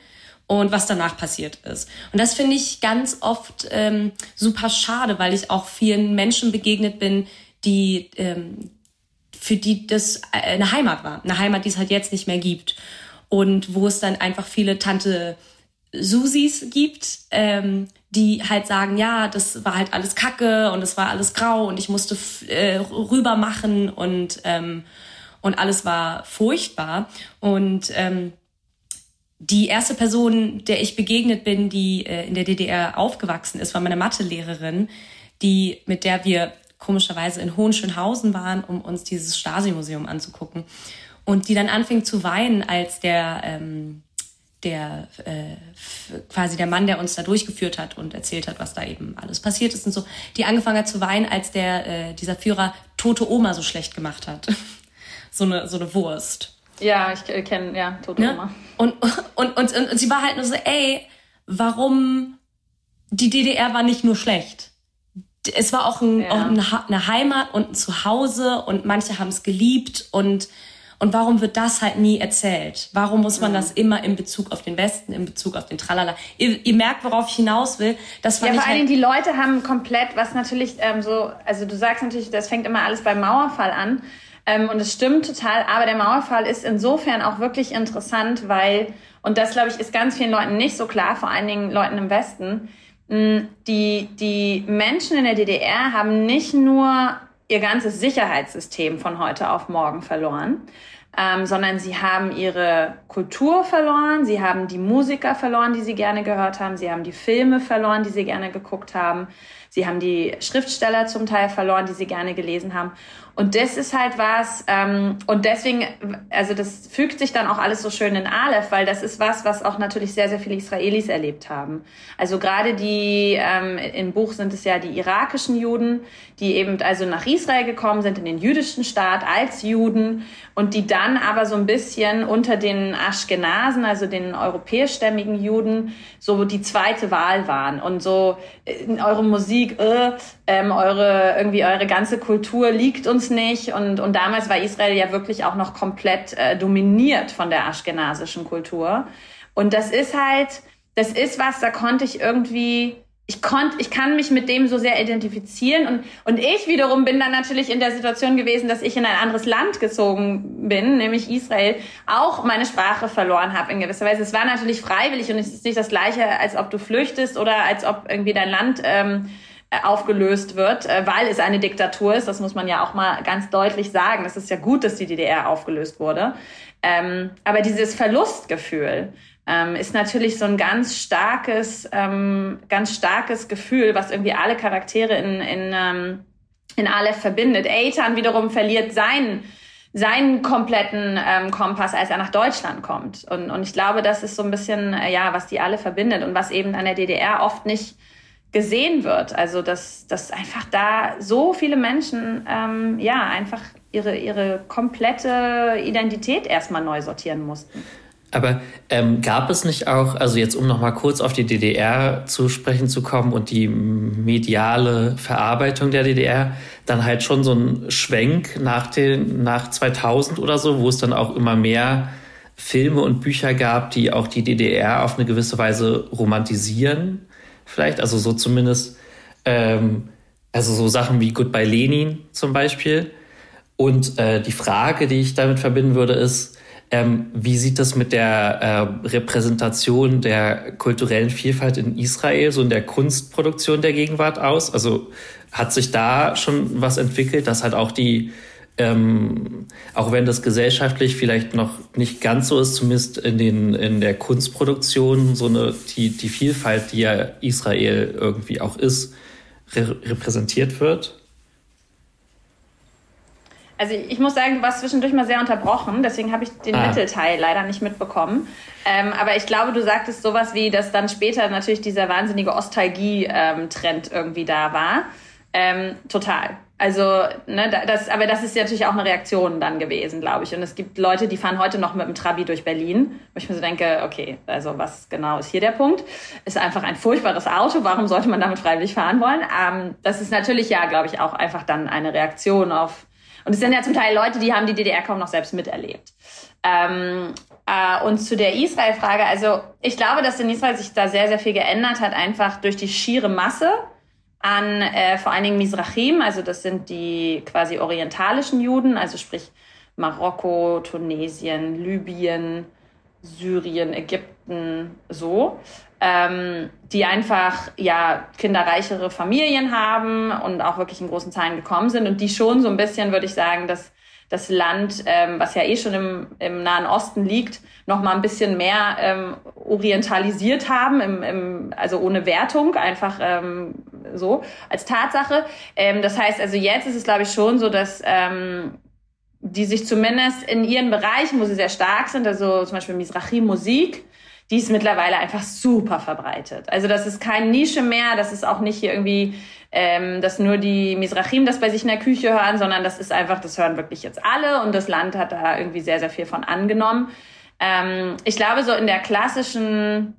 [0.46, 1.88] und was danach passiert ist.
[2.12, 6.98] Und das finde ich ganz oft ähm, super schade, weil ich auch vielen Menschen begegnet
[6.98, 7.26] bin,
[7.64, 8.70] die ähm,
[9.32, 12.38] für die das äh, eine Heimat war, eine Heimat, die es halt jetzt nicht mehr
[12.38, 12.76] gibt
[13.30, 15.38] und wo es dann einfach viele Tante
[15.94, 21.08] Susis gibt, ähm, die halt sagen, ja, das war halt alles Kacke und es war
[21.08, 22.16] alles grau und ich musste
[22.48, 24.84] äh, rüber machen und ähm,
[25.46, 27.08] und alles war furchtbar.
[27.38, 28.32] Und ähm,
[29.38, 33.80] die erste Person, der ich begegnet bin, die äh, in der DDR aufgewachsen ist, war
[33.80, 34.88] meine Mathelehrerin,
[35.42, 40.64] die mit der wir komischerweise in Hohenschönhausen waren, um uns dieses Stasi-Museum anzugucken.
[41.24, 44.02] Und die dann anfing zu weinen, als der ähm,
[44.66, 45.56] der äh,
[46.28, 49.38] quasi der Mann, der uns da durchgeführt hat und erzählt hat, was da eben alles
[49.38, 50.04] passiert ist und so,
[50.36, 54.26] die angefangen hat zu weinen, als der äh, dieser Führer tote Oma so schlecht gemacht
[54.26, 54.48] hat,
[55.30, 56.58] so eine so eine Wurst.
[56.80, 58.32] Ja, ich äh, kenne ja tote ne?
[58.32, 58.50] Oma.
[58.76, 58.94] Und,
[59.36, 61.06] und und und sie war halt nur so, ey,
[61.46, 62.38] warum
[63.10, 64.72] die DDR war nicht nur schlecht.
[65.54, 66.30] Es war auch, ein, ja.
[66.30, 70.48] auch eine Heimat und ein Zuhause und manche haben es geliebt und
[70.98, 72.88] und warum wird das halt nie erzählt?
[72.92, 73.56] Warum muss man mhm.
[73.56, 76.16] das immer in Bezug auf den Westen, in Bezug auf den Tralala?
[76.38, 77.96] Ihr, ihr merkt, worauf ich hinaus will.
[78.22, 81.76] Das ja, vor allen Dingen die Leute haben komplett, was natürlich ähm, so, also du
[81.76, 84.02] sagst natürlich, das fängt immer alles beim Mauerfall an.
[84.46, 89.36] Ähm, und es stimmt total, aber der Mauerfall ist insofern auch wirklich interessant, weil, und
[89.36, 92.10] das glaube ich ist ganz vielen Leuten nicht so klar, vor allen Dingen Leuten im
[92.10, 92.68] Westen,
[93.08, 97.16] die, die Menschen in der DDR haben nicht nur
[97.48, 100.62] ihr ganzes Sicherheitssystem von heute auf morgen verloren,
[101.16, 106.22] ähm, sondern sie haben ihre Kultur verloren, sie haben die Musiker verloren, die sie gerne
[106.22, 109.28] gehört haben, sie haben die Filme verloren, die sie gerne geguckt haben,
[109.70, 112.92] sie haben die Schriftsteller zum Teil verloren, die sie gerne gelesen haben.
[113.36, 115.86] Und das ist halt was, ähm, und deswegen,
[116.30, 119.44] also das fügt sich dann auch alles so schön in Aleph, weil das ist was,
[119.44, 121.84] was auch natürlich sehr, sehr viele Israelis erlebt haben.
[122.16, 126.00] Also gerade die, ähm, im Buch sind es ja die irakischen Juden,
[126.40, 130.86] die eben also nach Israel gekommen sind, in den jüdischen Staat als Juden und die
[130.86, 137.10] dann aber so ein bisschen unter den Aschkenasen, also den europäischstämmigen Juden, so die zweite
[137.10, 140.12] Wahl waren und so in eure Musik, äh,
[140.46, 143.72] ähm, eure irgendwie eure ganze Kultur liegt uns nicht.
[143.72, 148.44] Und und damals war Israel ja wirklich auch noch komplett äh, dominiert von der aschkenasischen
[148.44, 149.06] Kultur.
[149.54, 150.62] Und das ist halt
[150.94, 152.96] das ist was da konnte ich irgendwie
[153.28, 155.86] ich konnte, ich kann mich mit dem so sehr identifizieren.
[155.88, 159.16] Und, und ich wiederum bin dann natürlich in der Situation gewesen, dass ich in ein
[159.20, 161.74] anderes Land gezogen bin, nämlich Israel,
[162.06, 164.22] auch meine Sprache verloren habe in gewisser Weise.
[164.22, 167.64] Es war natürlich freiwillig und es ist nicht das Gleiche, als ob du flüchtest oder
[167.64, 169.28] als ob irgendwie dein Land ähm,
[169.84, 172.28] aufgelöst wird, äh, weil es eine Diktatur ist.
[172.28, 174.24] Das muss man ja auch mal ganz deutlich sagen.
[174.24, 176.34] Es ist ja gut, dass die DDR aufgelöst wurde.
[176.82, 179.12] Ähm, aber dieses Verlustgefühl,
[179.46, 185.14] ähm, ist natürlich so ein ganz starkes, ähm, ganz starkes Gefühl, was irgendwie alle Charaktere
[185.16, 186.24] in, in, ähm,
[186.74, 187.66] in Aleph verbindet.
[187.68, 189.44] Eitan wiederum verliert seinen
[189.92, 193.24] seinen kompletten ähm, Kompass, als er nach Deutschland kommt.
[193.30, 196.22] Und, und ich glaube, das ist so ein bisschen, äh, ja, was die alle verbindet
[196.22, 197.96] und was eben an der DDR oft nicht
[198.56, 199.36] gesehen wird.
[199.36, 203.60] Also, dass, dass einfach da so viele Menschen, ähm, ja, einfach
[203.92, 207.82] ihre, ihre komplette Identität erstmal neu sortieren mussten.
[208.30, 212.48] Aber ähm, gab es nicht auch, also jetzt um nochmal kurz auf die DDR zu
[212.48, 216.52] sprechen zu kommen und die mediale Verarbeitung der DDR,
[216.86, 221.12] dann halt schon so ein Schwenk nach, den, nach 2000 oder so, wo es dann
[221.12, 222.08] auch immer mehr
[222.56, 227.26] Filme und Bücher gab, die auch die DDR auf eine gewisse Weise romantisieren,
[227.66, 228.96] vielleicht, also so zumindest,
[229.44, 230.08] ähm,
[230.52, 233.10] also so Sachen wie Goodbye Lenin zum Beispiel.
[233.76, 236.56] Und äh, die Frage, die ich damit verbinden würde, ist,
[236.90, 242.70] ähm, wie sieht das mit der äh, Repräsentation der kulturellen Vielfalt in Israel, so in
[242.70, 244.72] der Kunstproduktion der Gegenwart aus?
[244.72, 245.10] Also
[245.52, 248.32] hat sich da schon was entwickelt, dass halt auch die,
[248.78, 254.00] ähm, auch wenn das gesellschaftlich vielleicht noch nicht ganz so ist, zumindest in, den, in
[254.00, 259.14] der Kunstproduktion, so eine, die, die Vielfalt, die ja Israel irgendwie auch ist,
[259.74, 261.18] re repräsentiert wird?
[263.78, 266.86] Also ich muss sagen, du warst zwischendurch mal sehr unterbrochen, deswegen habe ich den ah.
[266.86, 268.48] Mittelteil leider nicht mitbekommen.
[268.86, 274.06] Ähm, aber ich glaube, du sagtest sowas wie, dass dann später natürlich dieser wahnsinnige Ostalgie-Trend
[274.06, 275.04] ähm, irgendwie da war.
[275.52, 276.56] Ähm, total.
[276.78, 280.54] Also, ne, das, aber das ist natürlich auch eine Reaktion dann gewesen, glaube ich.
[280.54, 283.48] Und es gibt Leute, die fahren heute noch mit dem Trabi durch Berlin, wo ich
[283.48, 286.04] mir so denke, okay, also was genau ist hier der Punkt?
[286.44, 289.40] Ist einfach ein furchtbares Auto, warum sollte man damit freiwillig fahren wollen?
[289.40, 293.06] Ähm, das ist natürlich ja, glaube ich, auch einfach dann eine Reaktion auf
[293.46, 296.12] und es sind ja zum Teil Leute, die haben die DDR kaum noch selbst miterlebt.
[296.64, 297.32] Ähm,
[297.64, 301.38] äh, und zu der Israel-Frage, also ich glaube, dass in Israel sich da sehr, sehr
[301.38, 303.70] viel geändert hat, einfach durch die schiere Masse
[304.40, 309.50] an äh, vor allen Dingen Mizrachim, also das sind die quasi orientalischen Juden, also sprich
[309.96, 312.66] Marokko, Tunesien, Libyen,
[313.22, 315.58] Syrien, Ägypten, so.
[315.98, 322.06] Ähm, die einfach ja kinderreichere Familien haben und auch wirklich in großen Zahlen gekommen sind
[322.06, 323.92] und die schon so ein bisschen, würde ich sagen, dass
[324.28, 328.22] das Land, ähm, was ja eh schon im, im Nahen Osten liegt, noch mal ein
[328.22, 333.74] bisschen mehr ähm, orientalisiert haben, im, im, also ohne Wertung, einfach ähm,
[334.14, 335.44] so als Tatsache.
[335.76, 338.78] Ähm, das heißt, also jetzt ist es, glaube ich, schon so, dass ähm,
[339.40, 343.40] die sich zumindest in ihren Bereichen, wo sie sehr stark sind, also zum Beispiel Mizrahi
[343.40, 344.04] Musik,
[344.50, 346.70] die ist mittlerweile einfach super verbreitet.
[346.70, 349.34] Also das ist keine Nische mehr, das ist auch nicht hier irgendwie,
[349.72, 353.12] ähm, dass nur die Mizrachim das bei sich in der Küche hören, sondern das ist
[353.12, 356.26] einfach, das hören wirklich jetzt alle und das Land hat da irgendwie sehr, sehr viel
[356.26, 357.08] von angenommen.
[357.58, 360.14] Ähm, ich glaube, so in der klassischen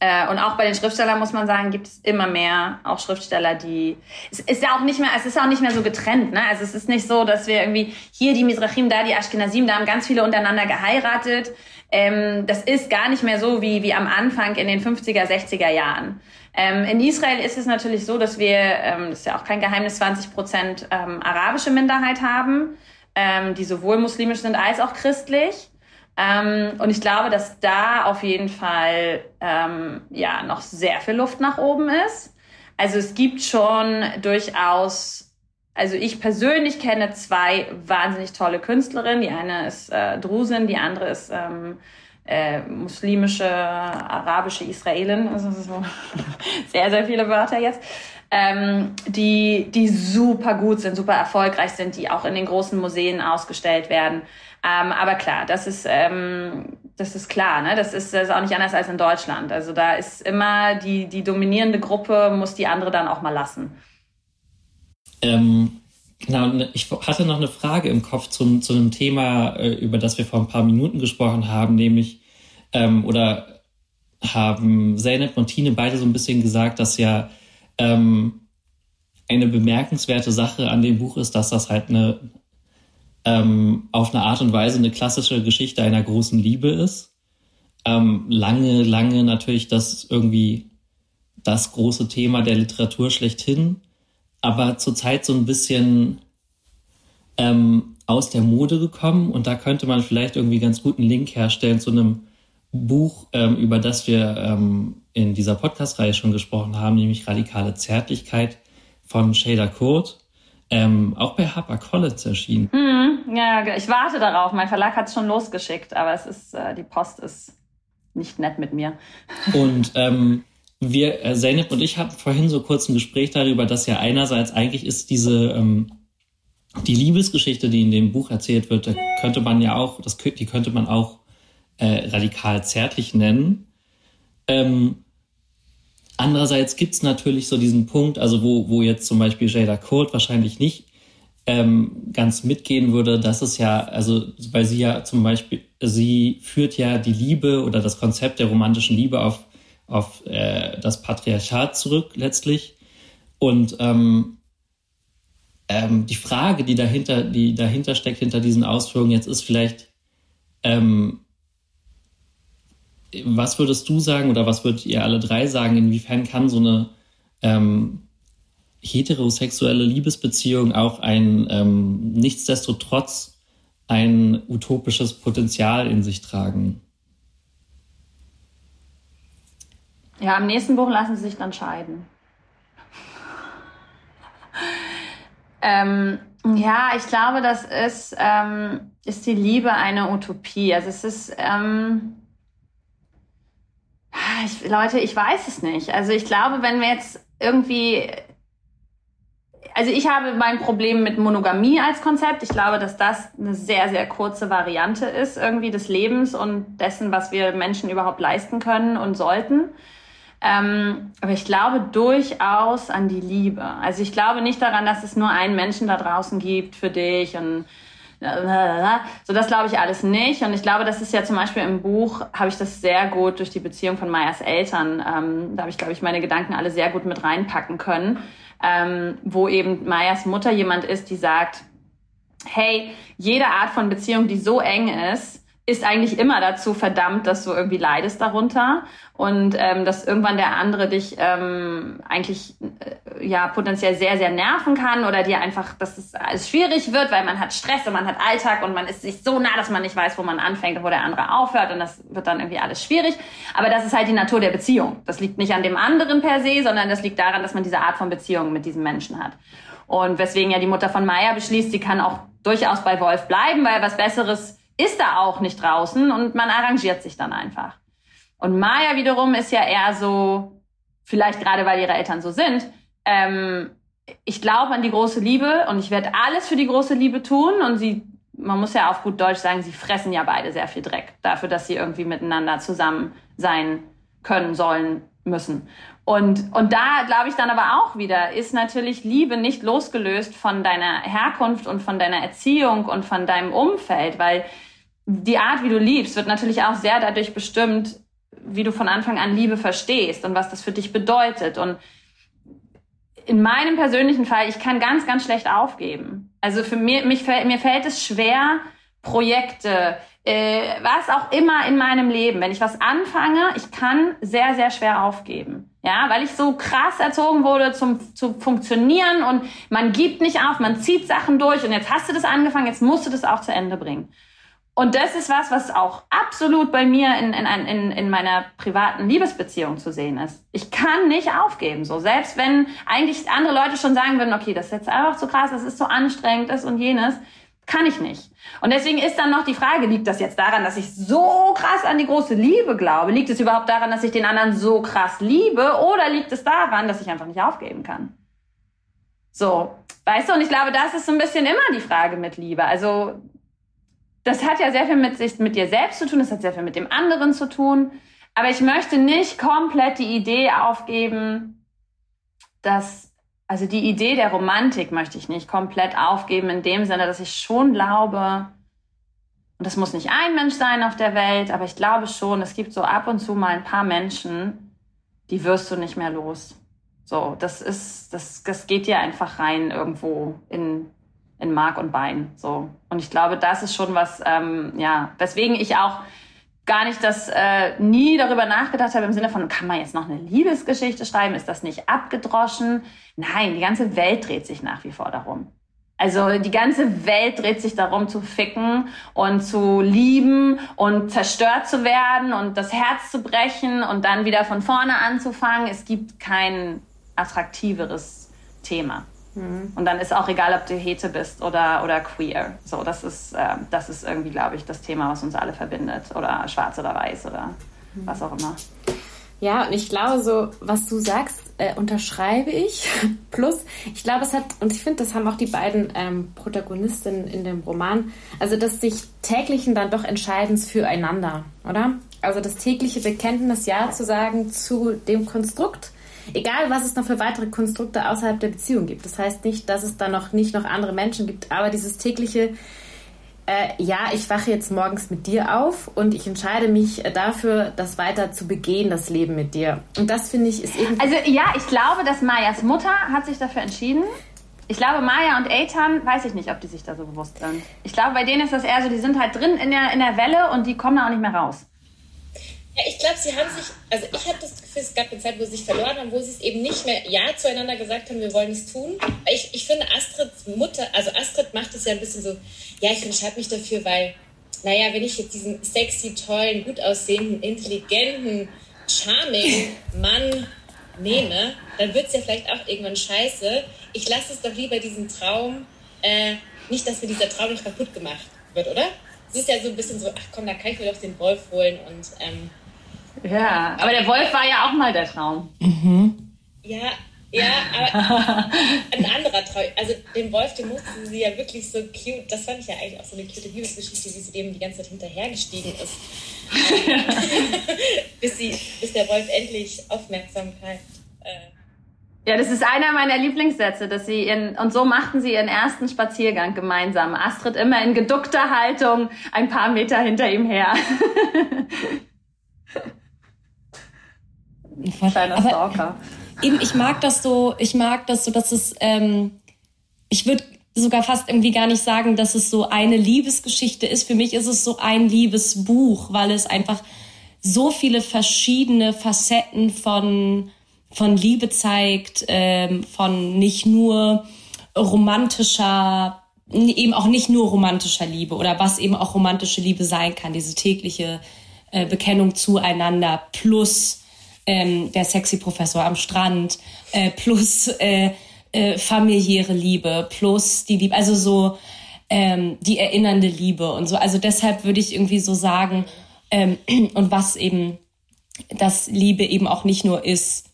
[0.00, 3.54] äh, und auch bei den Schriftstellern muss man sagen, gibt es immer mehr auch Schriftsteller,
[3.54, 3.96] die
[4.30, 6.42] es ist ja auch nicht mehr, es ist auch nicht mehr so getrennt, ne?
[6.50, 9.76] Also es ist nicht so, dass wir irgendwie hier die Mizrachim, da die Ashkenazim, da
[9.76, 11.52] haben ganz viele untereinander geheiratet
[11.90, 15.70] ähm, das ist gar nicht mehr so wie, wie am Anfang in den 50er, 60er
[15.70, 16.20] Jahren.
[16.56, 19.60] Ähm, in Israel ist es natürlich so, dass wir, ähm, das ist ja auch kein
[19.60, 22.76] Geheimnis, 20 Prozent ähm, arabische Minderheit haben,
[23.14, 25.70] ähm, die sowohl muslimisch sind als auch christlich.
[26.16, 29.24] Ähm, und ich glaube, dass da auf jeden Fall
[30.10, 32.34] ja noch sehr viel Luft nach oben ist.
[32.76, 35.23] Also es gibt schon durchaus
[35.74, 39.22] also ich persönlich kenne zwei wahnsinnig tolle Künstlerinnen.
[39.22, 41.78] Die eine ist äh, Drusin, die andere ist ähm,
[42.26, 45.28] äh, muslimische, arabische Israelin.
[45.28, 45.82] Also so
[46.68, 47.82] sehr, sehr viele Wörter jetzt.
[48.30, 53.20] Ähm, die, die super gut sind, super erfolgreich sind, die auch in den großen Museen
[53.20, 54.22] ausgestellt werden.
[54.64, 57.76] Ähm, aber klar, das ist, ähm, das ist klar, ne?
[57.76, 59.52] Das ist, das ist auch nicht anders als in Deutschland.
[59.52, 63.76] Also da ist immer die, die dominierende Gruppe muss die andere dann auch mal lassen.
[65.24, 65.80] Ähm,
[66.18, 70.18] genau, ich hatte noch eine Frage im Kopf zum, zu einem Thema, äh, über das
[70.18, 72.20] wir vor ein paar Minuten gesprochen haben, nämlich,
[72.72, 73.62] ähm, oder
[74.22, 77.30] haben Zeynep und Tine beide so ein bisschen gesagt, dass ja
[77.78, 78.40] ähm,
[79.26, 82.20] eine bemerkenswerte Sache an dem Buch ist, dass das halt eine
[83.24, 87.14] ähm, auf eine Art und Weise eine klassische Geschichte einer großen Liebe ist.
[87.86, 90.70] Ähm, lange, lange natürlich das irgendwie
[91.42, 93.80] das große Thema der Literatur schlechthin
[94.44, 96.20] aber zurzeit so ein bisschen
[97.38, 101.80] ähm, aus der Mode gekommen und da könnte man vielleicht irgendwie ganz guten Link herstellen
[101.80, 102.26] zu einem
[102.70, 108.58] Buch, ähm, über das wir ähm, in dieser Podcast-Reihe schon gesprochen haben, nämlich Radikale Zärtlichkeit
[109.06, 110.20] von Shader Kurt.
[110.70, 112.68] Ähm, auch bei HarperCollins erschienen.
[112.72, 114.52] Mhm, ja, ich warte darauf.
[114.52, 117.52] Mein Verlag hat es schon losgeschickt, aber es ist, äh, die Post ist
[118.14, 118.94] nicht nett mit mir.
[119.52, 120.44] Und ähm,
[120.80, 124.52] wir, äh, Zeynep und ich hatten vorhin so kurz ein Gespräch darüber, dass ja einerseits
[124.52, 125.86] eigentlich ist diese ähm,
[126.82, 130.46] die Liebesgeschichte, die in dem Buch erzählt wird, da könnte man ja auch, das, die
[130.46, 131.20] könnte man auch
[131.78, 133.68] äh, radikal zärtlich nennen.
[134.48, 135.04] Ähm,
[136.16, 140.58] andererseits gibt's natürlich so diesen Punkt, also wo, wo jetzt zum Beispiel Jada Cole wahrscheinlich
[140.58, 140.86] nicht
[141.46, 146.76] ähm, ganz mitgehen würde, dass es ja, also weil sie ja zum Beispiel, sie führt
[146.76, 149.44] ja die Liebe oder das Konzept der romantischen Liebe auf
[149.86, 152.76] auf äh, das Patriarchat zurück letztlich.
[153.38, 154.38] Und ähm,
[155.68, 159.88] ähm, die Frage, die dahinter, die dahinter steckt, hinter diesen Ausführungen jetzt ist vielleicht,
[160.62, 161.20] ähm,
[163.24, 166.90] was würdest du sagen oder was würdet ihr alle drei sagen, inwiefern kann so eine
[167.42, 168.08] ähm,
[168.80, 173.40] heterosexuelle Liebesbeziehung auch ein ähm, nichtsdestotrotz
[173.86, 176.80] ein utopisches Potenzial in sich tragen?
[180.20, 182.06] Ja, im nächsten Buch lassen sie sich dann scheiden.
[185.66, 190.74] Ähm, ja, ich glaube, das ist, ähm, ist die Liebe eine Utopie.
[190.74, 192.20] Also es ist, ähm,
[194.44, 195.94] ich, Leute, ich weiß es nicht.
[195.94, 198.10] Also ich glaube, wenn wir jetzt irgendwie
[199.74, 202.44] also ich habe mein Problem mit Monogamie als Konzept.
[202.44, 207.10] Ich glaube, dass das eine sehr, sehr kurze Variante ist irgendwie des Lebens und dessen,
[207.10, 209.70] was wir Menschen überhaupt leisten können und sollten.
[210.46, 213.64] Ähm, aber ich glaube durchaus an die Liebe.
[213.64, 217.36] Also ich glaube nicht daran, dass es nur einen Menschen da draußen gibt für dich
[217.36, 217.64] und
[219.24, 220.42] so das glaube ich alles nicht.
[220.42, 223.38] Und ich glaube, das ist ja zum Beispiel im Buch, habe ich das sehr gut
[223.38, 226.70] durch die Beziehung von Mayas Eltern, ähm, da habe ich, glaube ich, meine Gedanken alle
[226.70, 228.18] sehr gut mit reinpacken können,
[228.62, 231.64] ähm, wo eben Mayas Mutter jemand ist, die sagt,
[232.46, 237.44] hey, jede Art von Beziehung, die so eng ist, ist eigentlich immer dazu verdammt, dass
[237.44, 238.82] du irgendwie leidest darunter
[239.14, 244.74] und ähm, dass irgendwann der andere dich ähm, eigentlich äh, ja potenziell sehr sehr nerven
[244.74, 248.06] kann oder dir einfach, dass es alles schwierig wird, weil man hat Stress und man
[248.06, 250.76] hat Alltag und man ist sich so nah, dass man nicht weiß, wo man anfängt
[250.76, 253.14] und wo der andere aufhört und das wird dann irgendwie alles schwierig.
[253.54, 255.00] Aber das ist halt die Natur der Beziehung.
[255.06, 257.78] Das liegt nicht an dem anderen per se, sondern das liegt daran, dass man diese
[257.78, 259.32] Art von Beziehung mit diesem Menschen hat.
[259.86, 263.64] Und weswegen ja die Mutter von Maya beschließt, sie kann auch durchaus bei Wolf bleiben,
[263.64, 267.76] weil was Besseres ist da auch nicht draußen und man arrangiert sich dann einfach.
[268.38, 270.60] Und Maya wiederum ist ja eher so,
[271.04, 272.66] vielleicht gerade weil ihre Eltern so sind,
[273.04, 273.70] ähm,
[274.24, 277.62] ich glaube an die große Liebe und ich werde alles für die große Liebe tun
[277.62, 280.82] und sie, man muss ja auf gut Deutsch sagen, sie fressen ja beide sehr viel
[280.82, 283.84] Dreck dafür, dass sie irgendwie miteinander zusammen sein
[284.22, 285.68] können, sollen, müssen.
[286.04, 290.62] Und, und da glaube ich dann aber auch wieder, ist natürlich Liebe nicht losgelöst von
[290.62, 294.44] deiner Herkunft und von deiner Erziehung und von deinem Umfeld, weil
[295.06, 297.96] die Art, wie du liebst, wird natürlich auch sehr dadurch bestimmt,
[298.30, 301.56] wie du von Anfang an Liebe verstehst und was das für dich bedeutet.
[301.56, 301.78] Und
[303.24, 306.34] in meinem persönlichen Fall, ich kann ganz, ganz schlecht aufgeben.
[306.42, 308.60] Also für mich, mich, mir fällt es schwer,
[309.00, 314.54] Projekte, äh, was auch immer in meinem Leben, wenn ich was anfange, ich kann sehr,
[314.54, 315.73] sehr schwer aufgeben.
[315.84, 320.58] Ja, weil ich so krass erzogen wurde zum, zu funktionieren und man gibt nicht auf,
[320.58, 323.40] man zieht Sachen durch und jetzt hast du das angefangen, jetzt musst du das auch
[323.40, 324.08] zu Ende bringen.
[324.72, 329.08] Und das ist was, was auch absolut bei mir in, in, in, in meiner privaten
[329.08, 330.44] Liebesbeziehung zu sehen ist.
[330.52, 332.00] Ich kann nicht aufgeben, so.
[332.00, 335.50] Selbst wenn eigentlich andere Leute schon sagen würden, okay, das ist jetzt einfach zu krass,
[335.50, 337.14] das ist so anstrengend, das und jenes,
[337.66, 338.30] kann ich nicht.
[338.60, 341.84] Und deswegen ist dann noch die Frage, liegt das jetzt daran, dass ich so krass
[341.84, 343.12] an die große Liebe glaube?
[343.12, 345.78] Liegt es überhaupt daran, dass ich den anderen so krass liebe?
[345.92, 348.14] Oder liegt es daran, dass ich einfach nicht aufgeben kann?
[349.32, 349.74] So.
[350.04, 352.62] Weißt du, und ich glaube, das ist so ein bisschen immer die Frage mit Liebe.
[352.62, 353.22] Also,
[354.22, 356.52] das hat ja sehr viel mit sich, mit dir selbst zu tun, das hat sehr
[356.52, 357.90] viel mit dem anderen zu tun.
[358.34, 361.64] Aber ich möchte nicht komplett die Idee aufgeben,
[362.60, 363.13] dass,
[363.46, 367.34] also die Idee der Romantik möchte ich nicht komplett aufgeben in dem Sinne, dass ich
[367.36, 368.48] schon glaube,
[369.58, 372.54] und das muss nicht ein Mensch sein auf der Welt, aber ich glaube schon, es
[372.54, 374.74] gibt so ab und zu mal ein paar Menschen,
[375.30, 376.58] die wirst du nicht mehr los.
[377.04, 380.86] So, das ist, das, das geht dir einfach rein irgendwo in,
[381.38, 382.32] in Mark und Bein.
[382.36, 382.70] So.
[382.88, 386.00] Und ich glaube, das ist schon was, ähm, ja, weswegen ich auch
[386.66, 390.08] gar nicht das äh, nie darüber nachgedacht habe im Sinne von, kann man jetzt noch
[390.08, 391.34] eine Liebesgeschichte schreiben?
[391.34, 392.82] Ist das nicht abgedroschen?
[393.16, 395.48] Nein, die ganze Welt dreht sich nach wie vor darum.
[395.96, 401.84] Also die ganze Welt dreht sich darum zu ficken und zu lieben und zerstört zu
[401.84, 405.68] werden und das Herz zu brechen und dann wieder von vorne anzufangen.
[405.68, 406.82] Es gibt kein
[407.14, 408.30] attraktiveres
[408.62, 409.04] Thema.
[409.34, 409.72] Mhm.
[409.74, 412.58] Und dann ist auch egal, ob du Hete bist oder, oder queer.
[412.64, 416.04] So, das ist, äh, das ist irgendwie, glaube ich, das Thema, was uns alle verbindet.
[416.14, 417.50] Oder schwarz oder weiß oder
[417.94, 418.06] mhm.
[418.06, 418.54] was auch immer.
[419.40, 422.88] Ja, und ich glaube, so, was du sagst, äh, unterschreibe ich.
[423.30, 427.26] Plus, ich glaube, es hat, und ich finde, das haben auch die beiden ähm, Protagonistinnen
[427.26, 431.94] in dem Roman, also das sich täglichen dann doch entscheidend füreinander, oder?
[432.22, 435.90] Also das tägliche Bekenntnis Ja zu sagen zu dem Konstrukt,
[436.32, 439.04] Egal, was es noch für weitere Konstrukte außerhalb der Beziehung gibt.
[439.04, 442.54] Das heißt nicht, dass es da noch nicht noch andere Menschen gibt, aber dieses tägliche,
[443.46, 447.98] äh, ja, ich wache jetzt morgens mit dir auf und ich entscheide mich dafür, das
[447.98, 449.82] weiter zu begehen, das Leben mit dir.
[449.98, 451.00] Und das finde ich ist irgendwie.
[451.00, 454.04] Also ja, ich glaube, dass Mayas Mutter hat sich dafür entschieden.
[454.66, 457.62] Ich glaube, Maya und Eitan, weiß ich nicht, ob die sich da so bewusst sind.
[457.82, 459.98] Ich glaube, bei denen ist das eher so, die sind halt drin in der, in
[459.98, 461.66] der Welle und die kommen da auch nicht mehr raus.
[462.76, 465.38] Ja, ich glaube, sie haben sich, also ich habe das Gefühl, es gab eine Zeit,
[465.38, 468.18] wo sie sich verloren haben, wo sie es eben nicht mehr Ja zueinander gesagt haben,
[468.18, 468.98] wir wollen es tun.
[469.32, 472.36] Ich, ich finde, Astrids Mutter, also Astrid macht es ja ein bisschen so,
[472.80, 474.14] ja, ich entscheide mich dafür, weil,
[474.64, 478.48] naja, wenn ich jetzt diesen sexy, tollen, gut aussehenden, intelligenten,
[478.88, 479.68] charming
[480.00, 480.48] Mann
[480.98, 483.62] nehme, dann wird es ja vielleicht auch irgendwann scheiße.
[483.92, 485.64] Ich lasse es doch lieber diesen Traum,
[486.02, 486.34] äh,
[486.70, 488.88] nicht, dass mir dieser Traum noch kaputt gemacht wird, oder?
[489.30, 491.16] Es ist ja so ein bisschen so, ach komm, da kann ich mir doch den
[491.20, 492.04] Wolf holen und.
[492.18, 492.50] Ähm,
[493.22, 495.48] ja, aber der Wolf war ja auch mal der Traum.
[495.60, 496.32] Mhm.
[496.62, 496.92] Ja,
[497.34, 498.50] ja, aber
[498.96, 499.64] ein anderer Traum.
[499.76, 502.30] Also den Wolf, den mussten sie ja wirklich so cute.
[502.30, 504.78] Das fand ich ja eigentlich auch so eine cute Liebesgeschichte, wie sie dem die ganze
[504.78, 505.96] Zeit hinterhergestiegen ist.
[508.20, 510.78] bis, sie, bis der Wolf endlich Aufmerksamkeit.
[511.24, 515.48] Äh, ja, das ist einer meiner Lieblingssätze, dass sie ihren, und so machten sie ihren
[515.48, 517.16] ersten Spaziergang gemeinsam.
[517.16, 520.72] Astrid immer in geduckter Haltung, ein paar Meter hinter ihm her.
[525.10, 525.96] Kleiner Stalker.
[526.42, 529.40] Eben, ich mag das so, ich mag das so, dass es, ähm,
[530.08, 530.44] ich würde
[530.74, 534.06] sogar fast irgendwie gar nicht sagen, dass es so eine Liebesgeschichte ist.
[534.06, 536.82] Für mich ist es so ein Liebesbuch, weil es einfach
[537.40, 540.50] so viele verschiedene Facetten von,
[540.90, 544.24] von Liebe zeigt, ähm, von nicht nur
[544.76, 550.32] romantischer, eben auch nicht nur romantischer Liebe oder was eben auch romantische Liebe sein kann,
[550.32, 551.20] diese tägliche
[551.70, 554.03] äh, Bekennung zueinander plus
[554.46, 556.58] ähm, der sexy Professor am Strand
[556.92, 558.10] äh, plus äh,
[558.52, 561.58] äh, familiäre Liebe plus die Liebe, also so
[562.10, 563.96] ähm, die erinnernde Liebe und so.
[563.96, 565.84] Also deshalb würde ich irgendwie so sagen,
[566.30, 566.58] ähm,
[566.94, 567.78] und was eben,
[568.50, 570.46] dass Liebe eben auch nicht nur ist,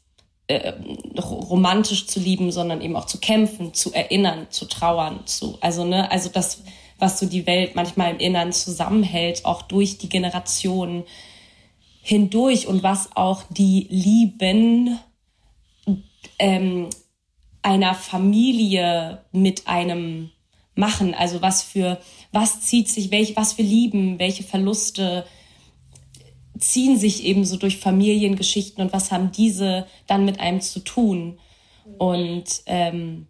[0.46, 0.72] äh,
[1.20, 6.10] romantisch zu lieben, sondern eben auch zu kämpfen, zu erinnern, zu trauern, zu, also, ne,
[6.10, 6.62] also das,
[6.98, 11.04] was so die Welt manchmal im Innern zusammenhält, auch durch die Generationen
[12.02, 14.98] hindurch und was auch die Lieben
[16.38, 16.88] ähm,
[17.62, 20.30] einer Familie mit einem
[20.74, 21.14] machen.
[21.14, 22.00] Also was für,
[22.32, 25.24] was zieht sich, welche, was für Lieben, welche Verluste
[26.58, 31.38] ziehen sich eben so durch Familiengeschichten und was haben diese dann mit einem zu tun?
[31.98, 33.26] Und ähm,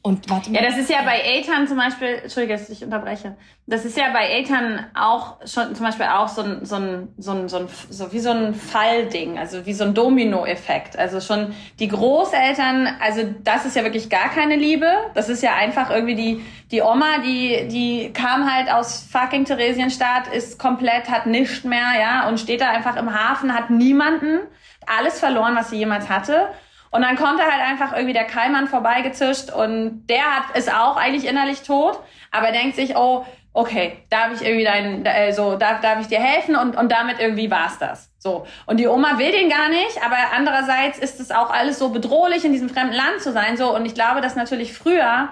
[0.00, 0.62] und warte mal.
[0.62, 3.36] Ja, das ist ja bei Eltern zum Beispiel, Entschuldige, dass ich unterbreche.
[3.66, 7.32] Das ist ja bei Eltern auch schon zum Beispiel auch so ein, so ein, so
[7.32, 10.96] ein, so ein, so wie so ein Fallding, also wie so ein Domino-Effekt.
[10.96, 14.86] Also schon die Großeltern, also das ist ja wirklich gar keine Liebe.
[15.14, 20.28] Das ist ja einfach irgendwie die, die Oma, die, die kam halt aus fucking Theresienstadt,
[20.32, 24.40] ist komplett, hat nichts mehr, ja, und steht da einfach im Hafen, hat niemanden,
[24.86, 26.48] alles verloren, was sie jemals hatte
[26.90, 30.96] und dann kommt er halt einfach irgendwie der Keimann vorbeigezischt und der hat, ist auch
[30.96, 31.98] eigentlich innerlich tot,
[32.30, 36.20] aber denkt sich, oh, okay, darf ich irgendwie dein, äh, so, darf, darf ich dir
[36.20, 38.10] helfen und, und damit irgendwie war's das.
[38.18, 38.46] So.
[38.66, 42.44] Und die Oma will den gar nicht, aber andererseits ist es auch alles so bedrohlich,
[42.44, 43.74] in diesem fremden Land zu sein, so.
[43.74, 45.30] Und ich glaube, dass natürlich früher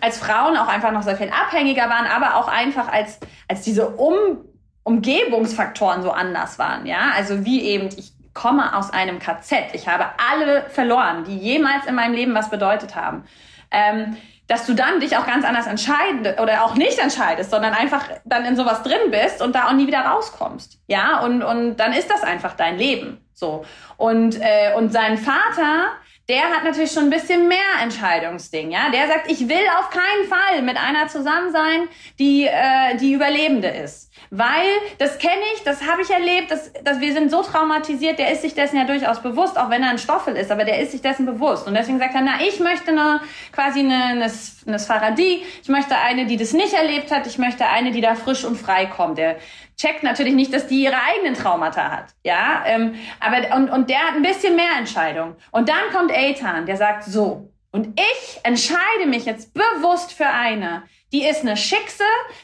[0.00, 3.88] als Frauen auch einfach noch sehr viel abhängiger waren, aber auch einfach als, als diese
[3.90, 4.44] um,
[4.84, 7.12] Umgebungsfaktoren so anders waren, ja.
[7.14, 9.72] Also wie eben, ich komme aus einem KZ.
[9.72, 13.24] Ich habe alle verloren, die jemals in meinem Leben was bedeutet haben.
[13.72, 14.16] Ähm,
[14.46, 18.44] dass du dann dich auch ganz anders entscheidest oder auch nicht entscheidest, sondern einfach dann
[18.44, 20.78] in sowas drin bist und da auch nie wieder rauskommst.
[20.86, 23.20] Ja, und, und dann ist das einfach dein Leben.
[23.34, 23.64] So.
[23.96, 25.88] Und, äh, und sein Vater,
[26.28, 28.90] der hat natürlich schon ein bisschen mehr Entscheidungsding, ja.
[28.90, 33.68] Der sagt, ich will auf keinen Fall mit einer zusammen sein, die, äh, die Überlebende
[33.68, 34.10] ist.
[34.30, 34.66] Weil,
[34.98, 38.42] das kenne ich, das habe ich erlebt, dass, dass wir sind so traumatisiert, der ist
[38.42, 41.02] sich dessen ja durchaus bewusst, auch wenn er ein Stoffel ist, aber der ist sich
[41.02, 41.68] dessen bewusst.
[41.68, 43.20] Und deswegen sagt er, na, ich möchte eine,
[43.52, 44.32] quasi eine, eine,
[44.66, 48.16] eine Sfaradie, ich möchte eine, die das nicht erlebt hat, ich möchte eine, die da
[48.16, 49.18] frisch und frei kommt.
[49.18, 49.36] Der
[49.76, 53.98] checkt natürlich nicht, dass die ihre eigenen Traumata hat, ja, ähm, aber, und, und der
[53.98, 55.36] hat ein bisschen mehr Entscheidung.
[55.50, 60.84] Und dann kommt Eitan, der sagt so, und ich entscheide mich jetzt bewusst für eine,
[61.12, 62.02] die ist eine Schickse,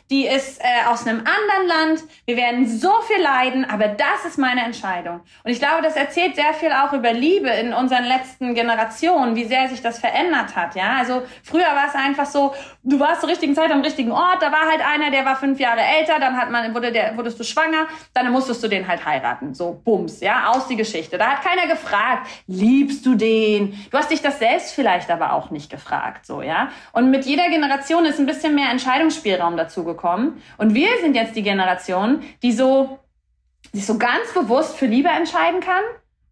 [0.08, 2.04] die ist äh, aus einem anderen Land.
[2.26, 5.20] Wir werden so viel leiden, aber das ist meine Entscheidung.
[5.42, 9.44] Und ich glaube, das erzählt sehr viel auch über Liebe in unseren letzten Generationen, wie
[9.44, 10.76] sehr sich das verändert hat.
[10.76, 12.54] Ja, also früher war es einfach so,
[12.84, 14.40] du warst zur richtigen Zeit am richtigen Ort.
[14.40, 17.40] Da war halt einer, der war fünf Jahre älter, dann hat man wurde der wurdest
[17.40, 19.54] du schwanger, dann musstest du den halt heiraten.
[19.54, 21.18] So bums, ja, aus die Geschichte.
[21.18, 23.72] Da hat keiner gefragt, liebst du den?
[23.90, 26.68] Du hast dich das selbst vielleicht aber auch nicht gefragt, so ja.
[26.92, 30.42] Und mit jeder Generation ist ein bisschen bisschen mehr Entscheidungsspielraum dazu gekommen.
[30.58, 32.98] Und wir sind jetzt die Generation, die so,
[33.72, 35.82] sich so ganz bewusst für Liebe entscheiden kann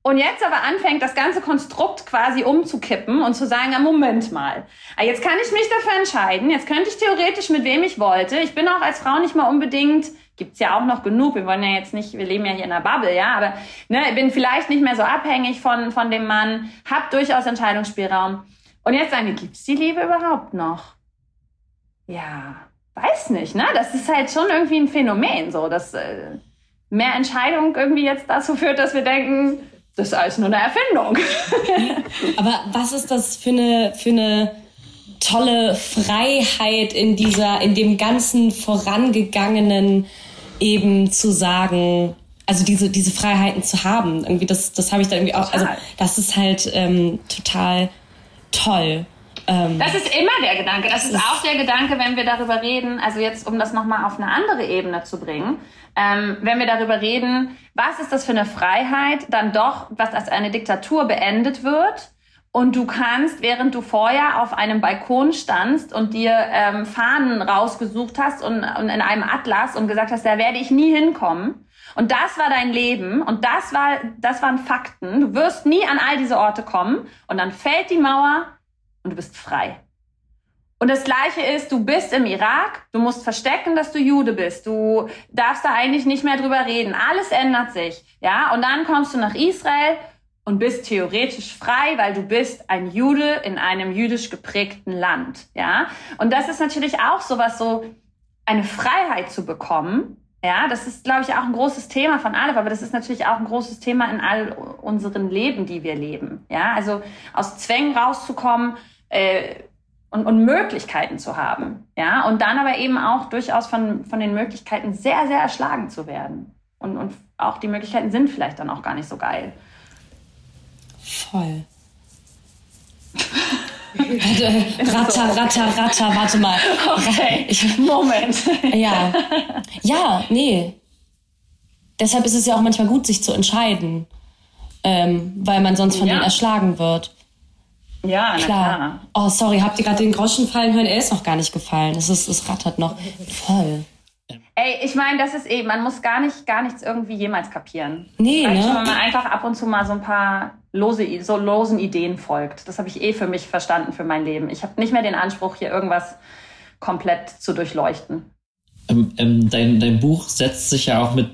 [0.03, 4.67] und jetzt aber anfängt, das ganze Konstrukt quasi umzukippen und zu sagen, Moment mal,
[4.97, 8.39] ah, jetzt kann ich mich dafür entscheiden, jetzt könnte ich theoretisch mit wem ich wollte.
[8.39, 10.07] Ich bin auch als Frau nicht mal unbedingt,
[10.37, 12.73] gibt's ja auch noch genug, wir wollen ja jetzt nicht, wir leben ja hier in
[12.73, 13.55] einer Bubble, ja, aber
[13.89, 18.45] ne, bin vielleicht nicht mehr so abhängig von, von dem Mann, hab durchaus Entscheidungsspielraum.
[18.83, 20.95] Und jetzt sagen wir, gibt's die Liebe überhaupt noch?
[22.11, 22.57] Ja,
[22.95, 23.65] weiß nicht, ne?
[23.75, 26.39] Das ist halt schon irgendwie ein Phänomen, so, dass äh,
[26.91, 29.61] mehr Entscheidung irgendwie jetzt dazu führt, dass wir denken,
[29.97, 31.17] das ist alles nur eine Erfindung.
[32.37, 34.53] Aber was ist das für eine, für eine
[35.21, 40.07] tolle Freiheit in dieser, in dem ganzen vorangegangenen
[40.59, 44.25] eben zu sagen, also diese, diese Freiheiten zu haben.
[44.25, 45.67] Irgendwie, das, das habe ich da irgendwie auch, also
[45.99, 47.91] das ist halt ähm, total
[48.51, 49.07] toll.
[49.51, 50.89] Ähm, das ist immer der Gedanke.
[50.89, 54.21] Das ist auch der Gedanke, wenn wir darüber reden, also jetzt, um das nochmal auf
[54.21, 55.59] eine andere Ebene zu bringen,
[55.97, 60.29] ähm, wenn wir darüber reden, was ist das für eine Freiheit, dann doch, was als
[60.29, 62.13] eine Diktatur beendet wird
[62.53, 68.19] und du kannst, während du vorher auf einem Balkon standst und dir ähm, Fahnen rausgesucht
[68.21, 71.67] hast und, und in einem Atlas und gesagt hast, da werde ich nie hinkommen.
[71.97, 75.21] Und das war dein Leben und das war, das waren Fakten.
[75.21, 78.47] Du wirst nie an all diese Orte kommen und dann fällt die Mauer
[79.03, 79.81] und du bist frei.
[80.83, 84.67] Und das Gleiche ist, du bist im Irak, du musst verstecken, dass du Jude bist,
[84.67, 89.13] du darfst da eigentlich nicht mehr drüber reden, alles ändert sich, ja, und dann kommst
[89.13, 89.99] du nach Israel
[90.45, 95.89] und bist theoretisch frei, weil du bist ein Jude in einem jüdisch geprägten Land, ja.
[96.17, 97.85] Und das ist natürlich auch sowas, so
[98.47, 102.57] eine Freiheit zu bekommen, ja, das ist, glaube ich, auch ein großes Thema von Aleph,
[102.57, 106.47] aber das ist natürlich auch ein großes Thema in all unseren Leben, die wir leben,
[106.49, 106.73] ja.
[106.73, 107.03] Also
[107.35, 108.79] aus Zwängen rauszukommen,
[109.11, 109.57] äh,
[110.11, 111.87] und, und Möglichkeiten zu haben.
[111.97, 116.07] Ja, und dann aber eben auch durchaus von, von den Möglichkeiten sehr, sehr erschlagen zu
[116.07, 116.55] werden.
[116.79, 119.53] Und, und auch die Möglichkeiten sind vielleicht dann auch gar nicht so geil.
[121.03, 121.65] Voll.
[123.99, 126.59] ratter, ratter, ratter, warte mal.
[126.97, 128.37] Okay, ich, Moment.
[128.75, 129.13] Ja.
[129.83, 130.75] Ja, nee.
[131.99, 134.07] Deshalb ist es ja auch manchmal gut, sich zu entscheiden,
[134.83, 136.15] ähm, weil man sonst von ja.
[136.15, 137.15] denen erschlagen wird.
[138.03, 138.77] Ja, na klar.
[138.77, 139.01] klar.
[139.15, 140.87] Oh, sorry, habt ihr gerade den Groschen fallen hören?
[140.87, 141.95] Er ist noch gar nicht gefallen.
[141.97, 142.97] Es, ist, es rattert noch.
[143.29, 143.85] Voll.
[144.55, 148.09] Ey, ich meine, das ist eben, man muss gar nicht, gar nichts irgendwie jemals kapieren.
[148.19, 148.75] Nee, Reicht ne?
[148.75, 152.69] Wenn man einfach ab und zu mal so ein paar lose, so losen Ideen folgt.
[152.69, 154.51] Das habe ich eh für mich verstanden für mein Leben.
[154.51, 156.15] Ich habe nicht mehr den Anspruch, hier irgendwas
[156.79, 158.25] komplett zu durchleuchten.
[158.89, 161.31] Ähm, ähm, dein, dein Buch setzt sich ja auch mit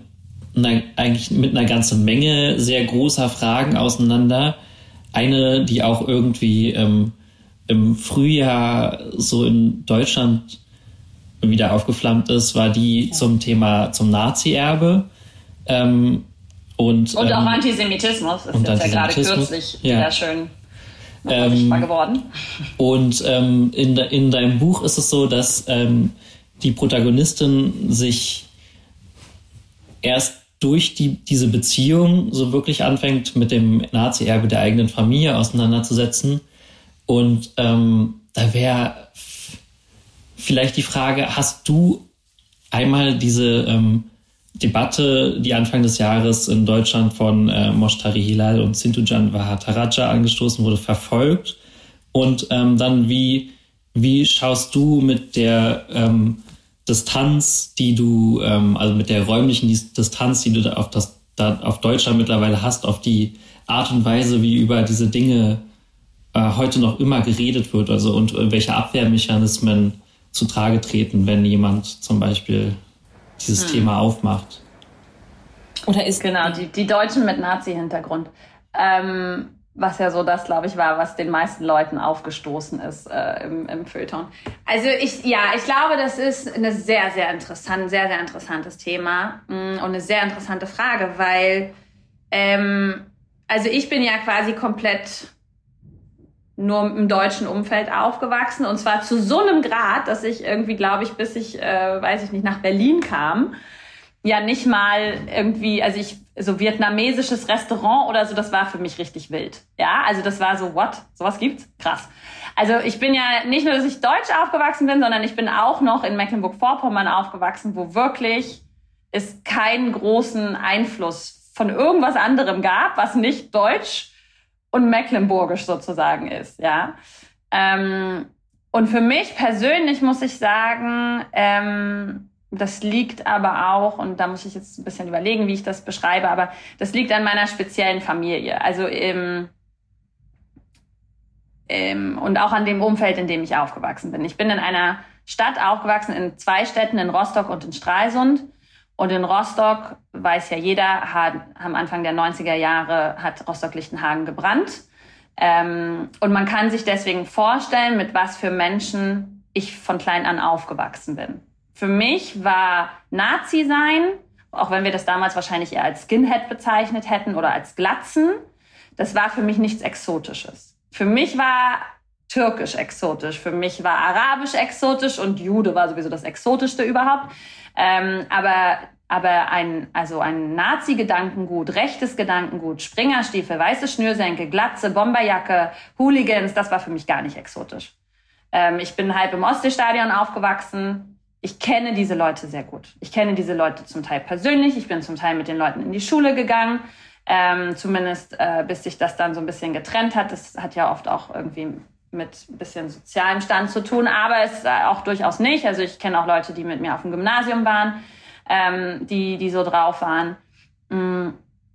[0.57, 4.57] einer, eigentlich mit einer ganzen Menge sehr großer Fragen auseinander
[5.17, 7.13] eine, die auch irgendwie ähm,
[7.67, 10.61] im Frühjahr so in Deutschland
[11.41, 13.13] wieder aufgeflammt ist, war die ja.
[13.13, 15.05] zum Thema zum Nazi-Erbe.
[15.67, 16.25] Ähm,
[16.77, 19.99] und, und auch ähm, Antisemitismus ist jetzt ja gerade kürzlich ja.
[19.99, 20.51] wieder schön
[21.27, 22.23] ähm, geworden.
[22.77, 26.13] Und ähm, in, in deinem Buch ist es so, dass ähm,
[26.63, 28.47] die Protagonistin sich
[30.03, 36.41] erst durch die, diese Beziehung so wirklich anfängt, mit dem Nazi-Erbe der eigenen Familie auseinanderzusetzen.
[37.05, 39.09] Und ähm, da wäre
[40.37, 42.07] vielleicht die Frage, hast du
[42.71, 44.05] einmal diese ähm,
[44.55, 50.65] Debatte, die Anfang des Jahres in Deutschland von äh, Moshtari Hilal und Sintujan Vahataraja angestoßen
[50.65, 51.57] wurde, verfolgt?
[52.13, 53.51] Und ähm, dann wie,
[53.93, 56.39] wie schaust du mit der ähm,
[56.89, 61.81] Distanz, die du, ähm, also mit der räumlichen Distanz, die du auf, das, da auf
[61.81, 63.35] Deutschland mittlerweile hast, auf die
[63.67, 65.59] Art und Weise, wie über diese Dinge
[66.33, 69.95] äh, heute noch immer geredet wird, also und welche Abwehrmechanismen
[70.31, 72.77] zutage treten, wenn jemand zum Beispiel
[73.41, 73.73] dieses hm.
[73.73, 74.63] Thema aufmacht.
[75.87, 78.29] Oder ist genau die, die Deutschen mit Nazi-Hintergrund.
[78.79, 79.47] Ähm,
[79.77, 83.69] was ja so das, glaube ich, war, was den meisten Leuten aufgestoßen ist äh, im,
[83.69, 84.27] im Feuilleton.
[84.65, 89.43] Also ich, ja, ich glaube, das ist eine sehr, sehr interessant, sehr, sehr interessantes Thema
[89.49, 91.75] mm, und eine sehr interessante Frage, weil
[92.31, 93.07] ähm,
[93.47, 95.29] also ich bin ja quasi komplett
[96.57, 101.05] nur im deutschen Umfeld aufgewachsen und zwar zu so einem Grad, dass ich irgendwie, glaube
[101.05, 103.55] ich, bis ich, äh, weiß ich nicht, nach Berlin kam,
[104.23, 108.99] ja nicht mal irgendwie, also ich, so vietnamesisches Restaurant oder so, das war für mich
[108.99, 109.63] richtig wild.
[109.79, 110.97] Ja, also das war so, what?
[111.15, 111.69] Sowas gibt's?
[111.79, 112.09] Krass.
[112.55, 115.81] Also ich bin ja nicht nur, dass ich deutsch aufgewachsen bin, sondern ich bin auch
[115.81, 118.63] noch in Mecklenburg-Vorpommern aufgewachsen, wo wirklich
[119.13, 124.13] es keinen großen Einfluss von irgendwas anderem gab, was nicht deutsch
[124.71, 126.97] und mecklenburgisch sozusagen ist, ja.
[127.51, 128.27] Ähm,
[128.71, 134.45] und für mich persönlich muss ich sagen, ähm, das liegt aber auch, und da muss
[134.45, 138.01] ich jetzt ein bisschen überlegen, wie ich das beschreibe, aber das liegt an meiner speziellen
[138.01, 138.61] Familie.
[138.63, 139.49] Also im,
[141.69, 144.25] im, und auch an dem Umfeld, in dem ich aufgewachsen bin.
[144.25, 148.45] Ich bin in einer Stadt aufgewachsen, in zwei Städten, in Rostock und in Stralsund.
[148.99, 154.85] Und in Rostock, weiß ja jeder, hat, am Anfang der 90er Jahre hat Rostock-Lichtenhagen gebrannt.
[155.37, 160.39] Ähm, und man kann sich deswegen vorstellen, mit was für Menschen ich von klein an
[160.39, 161.43] aufgewachsen bin.
[161.77, 164.15] Für mich war Nazi sein,
[164.51, 168.31] auch wenn wir das damals wahrscheinlich eher als Skinhead bezeichnet hätten oder als Glatzen,
[168.97, 170.75] das war für mich nichts Exotisches.
[170.91, 171.81] Für mich war
[172.31, 177.31] türkisch exotisch, für mich war arabisch exotisch und Jude war sowieso das exotischste überhaupt.
[177.77, 186.55] Ähm, aber aber ein, also ein Nazi-Gedankengut, rechtes Gedankengut, Springerstiefel, weiße Schnürsenkel, Glatze, Bomberjacke, Hooligans,
[186.55, 187.95] das war für mich gar nicht exotisch.
[188.51, 191.16] Ähm, ich bin halb im Ostseestadion aufgewachsen.
[191.41, 192.89] Ich kenne diese Leute sehr gut.
[193.01, 194.77] Ich kenne diese Leute zum Teil persönlich.
[194.77, 196.81] Ich bin zum Teil mit den Leuten in die Schule gegangen.
[197.27, 200.33] Ähm, zumindest äh, bis sich das dann so ein bisschen getrennt hat.
[200.33, 201.75] Das hat ja oft auch irgendwie
[202.13, 205.67] mit ein bisschen sozialem Stand zu tun, aber es äh, auch durchaus nicht.
[205.67, 208.05] Also ich kenne auch Leute, die mit mir auf dem Gymnasium waren,
[208.49, 210.37] ähm, die, die so drauf waren.
[210.89, 211.31] Mm.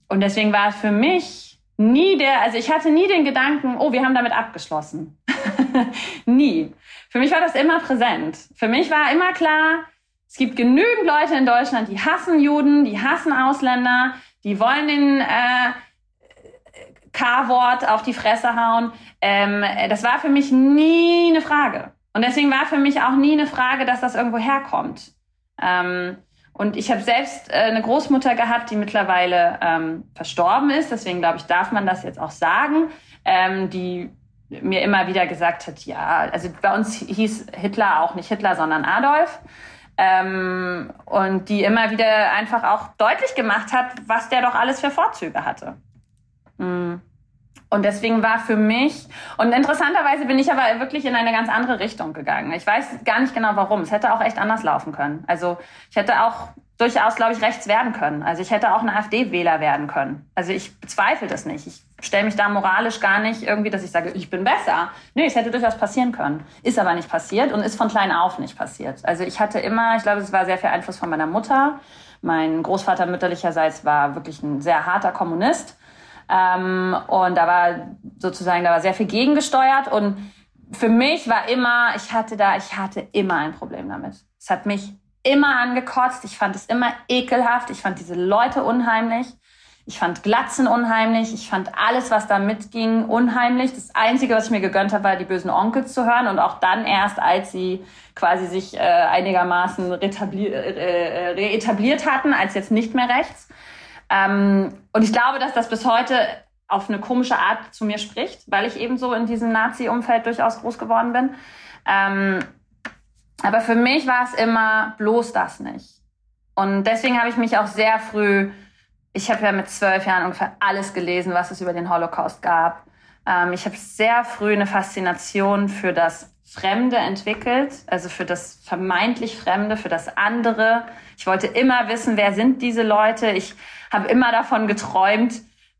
[0.07, 3.91] Und deswegen war es für mich nie der, also ich hatte nie den Gedanken, oh,
[3.91, 5.17] wir haben damit abgeschlossen.
[6.25, 6.73] nie.
[7.11, 8.37] Für mich war das immer präsent.
[8.55, 9.83] Für mich war immer klar,
[10.29, 14.13] es gibt genügend Leute in Deutschland, die hassen Juden, die hassen Ausländer,
[14.45, 15.73] die wollen den äh,
[17.11, 18.93] K-Wort auf die Fresse hauen.
[19.19, 21.91] Ähm, das war für mich nie eine Frage.
[22.13, 25.11] Und deswegen war für mich auch nie eine Frage, dass das irgendwo herkommt.
[25.61, 26.15] Ähm,
[26.53, 30.91] und ich habe selbst äh, eine Großmutter gehabt, die mittlerweile ähm, verstorben ist.
[30.91, 32.87] Deswegen glaube ich, darf man das jetzt auch sagen.
[33.25, 34.11] Ähm, die
[34.61, 38.83] mir immer wieder gesagt hat, ja, also bei uns hieß Hitler auch nicht Hitler, sondern
[38.83, 39.39] Adolf.
[39.97, 44.89] Ähm, und die immer wieder einfach auch deutlich gemacht hat, was der doch alles für
[44.89, 45.77] Vorzüge hatte.
[46.57, 47.01] Mhm.
[47.69, 51.79] Und deswegen war für mich, und interessanterweise bin ich aber wirklich in eine ganz andere
[51.79, 52.51] Richtung gegangen.
[52.51, 53.81] Ich weiß gar nicht genau warum.
[53.81, 55.23] Es hätte auch echt anders laufen können.
[55.27, 55.57] Also
[55.89, 58.23] ich hätte auch durchaus, glaube ich, rechts werden können.
[58.23, 60.29] Also ich hätte auch ein AfD-Wähler werden können.
[60.35, 61.65] Also ich bezweifle das nicht.
[61.65, 64.89] Ich stelle mich da moralisch gar nicht irgendwie, dass ich sage, ich bin besser.
[65.13, 66.45] Nee, es hätte durchaus passieren können.
[66.63, 69.05] Ist aber nicht passiert und ist von klein auf nicht passiert.
[69.05, 71.79] Also ich hatte immer, ich glaube, es war sehr viel Einfluss von meiner Mutter.
[72.21, 75.77] Mein Großvater mütterlicherseits war wirklich ein sehr harter Kommunist.
[76.29, 77.87] Ähm, und da war
[78.17, 80.31] sozusagen, da war sehr viel gegengesteuert und
[80.71, 84.15] für mich war immer, ich hatte da, ich hatte immer ein Problem damit.
[84.39, 84.93] Es hat mich
[85.23, 86.23] immer angekotzt.
[86.25, 87.69] Ich fand es immer ekelhaft.
[87.69, 89.27] Ich fand diese Leute unheimlich.
[89.91, 91.33] Ich fand Glatzen unheimlich.
[91.33, 93.73] Ich fand alles, was da mitging, unheimlich.
[93.73, 96.27] Das Einzige, was ich mir gegönnt habe, war die bösen Onkels zu hören.
[96.27, 97.83] Und auch dann erst, als sie
[98.15, 103.49] quasi sich äh, einigermaßen äh, äh reetabliert hatten, als jetzt nicht mehr rechts.
[104.09, 106.15] Ähm, und ich glaube, dass das bis heute
[106.69, 110.61] auf eine komische Art zu mir spricht, weil ich eben so in diesem Nazi-Umfeld durchaus
[110.61, 111.31] groß geworden bin.
[111.85, 112.39] Ähm,
[113.43, 115.99] aber für mich war es immer bloß das nicht.
[116.55, 118.51] Und deswegen habe ich mich auch sehr früh,
[119.13, 122.85] ich habe ja mit zwölf Jahren ungefähr alles gelesen, was es über den Holocaust gab.
[123.25, 129.37] Ähm, ich habe sehr früh eine Faszination für das Fremde entwickelt, also für das vermeintlich
[129.37, 130.85] Fremde, für das andere.
[131.17, 133.31] Ich wollte immer wissen, wer sind diese Leute.
[133.31, 133.55] Ich
[133.91, 135.33] habe immer davon geträumt,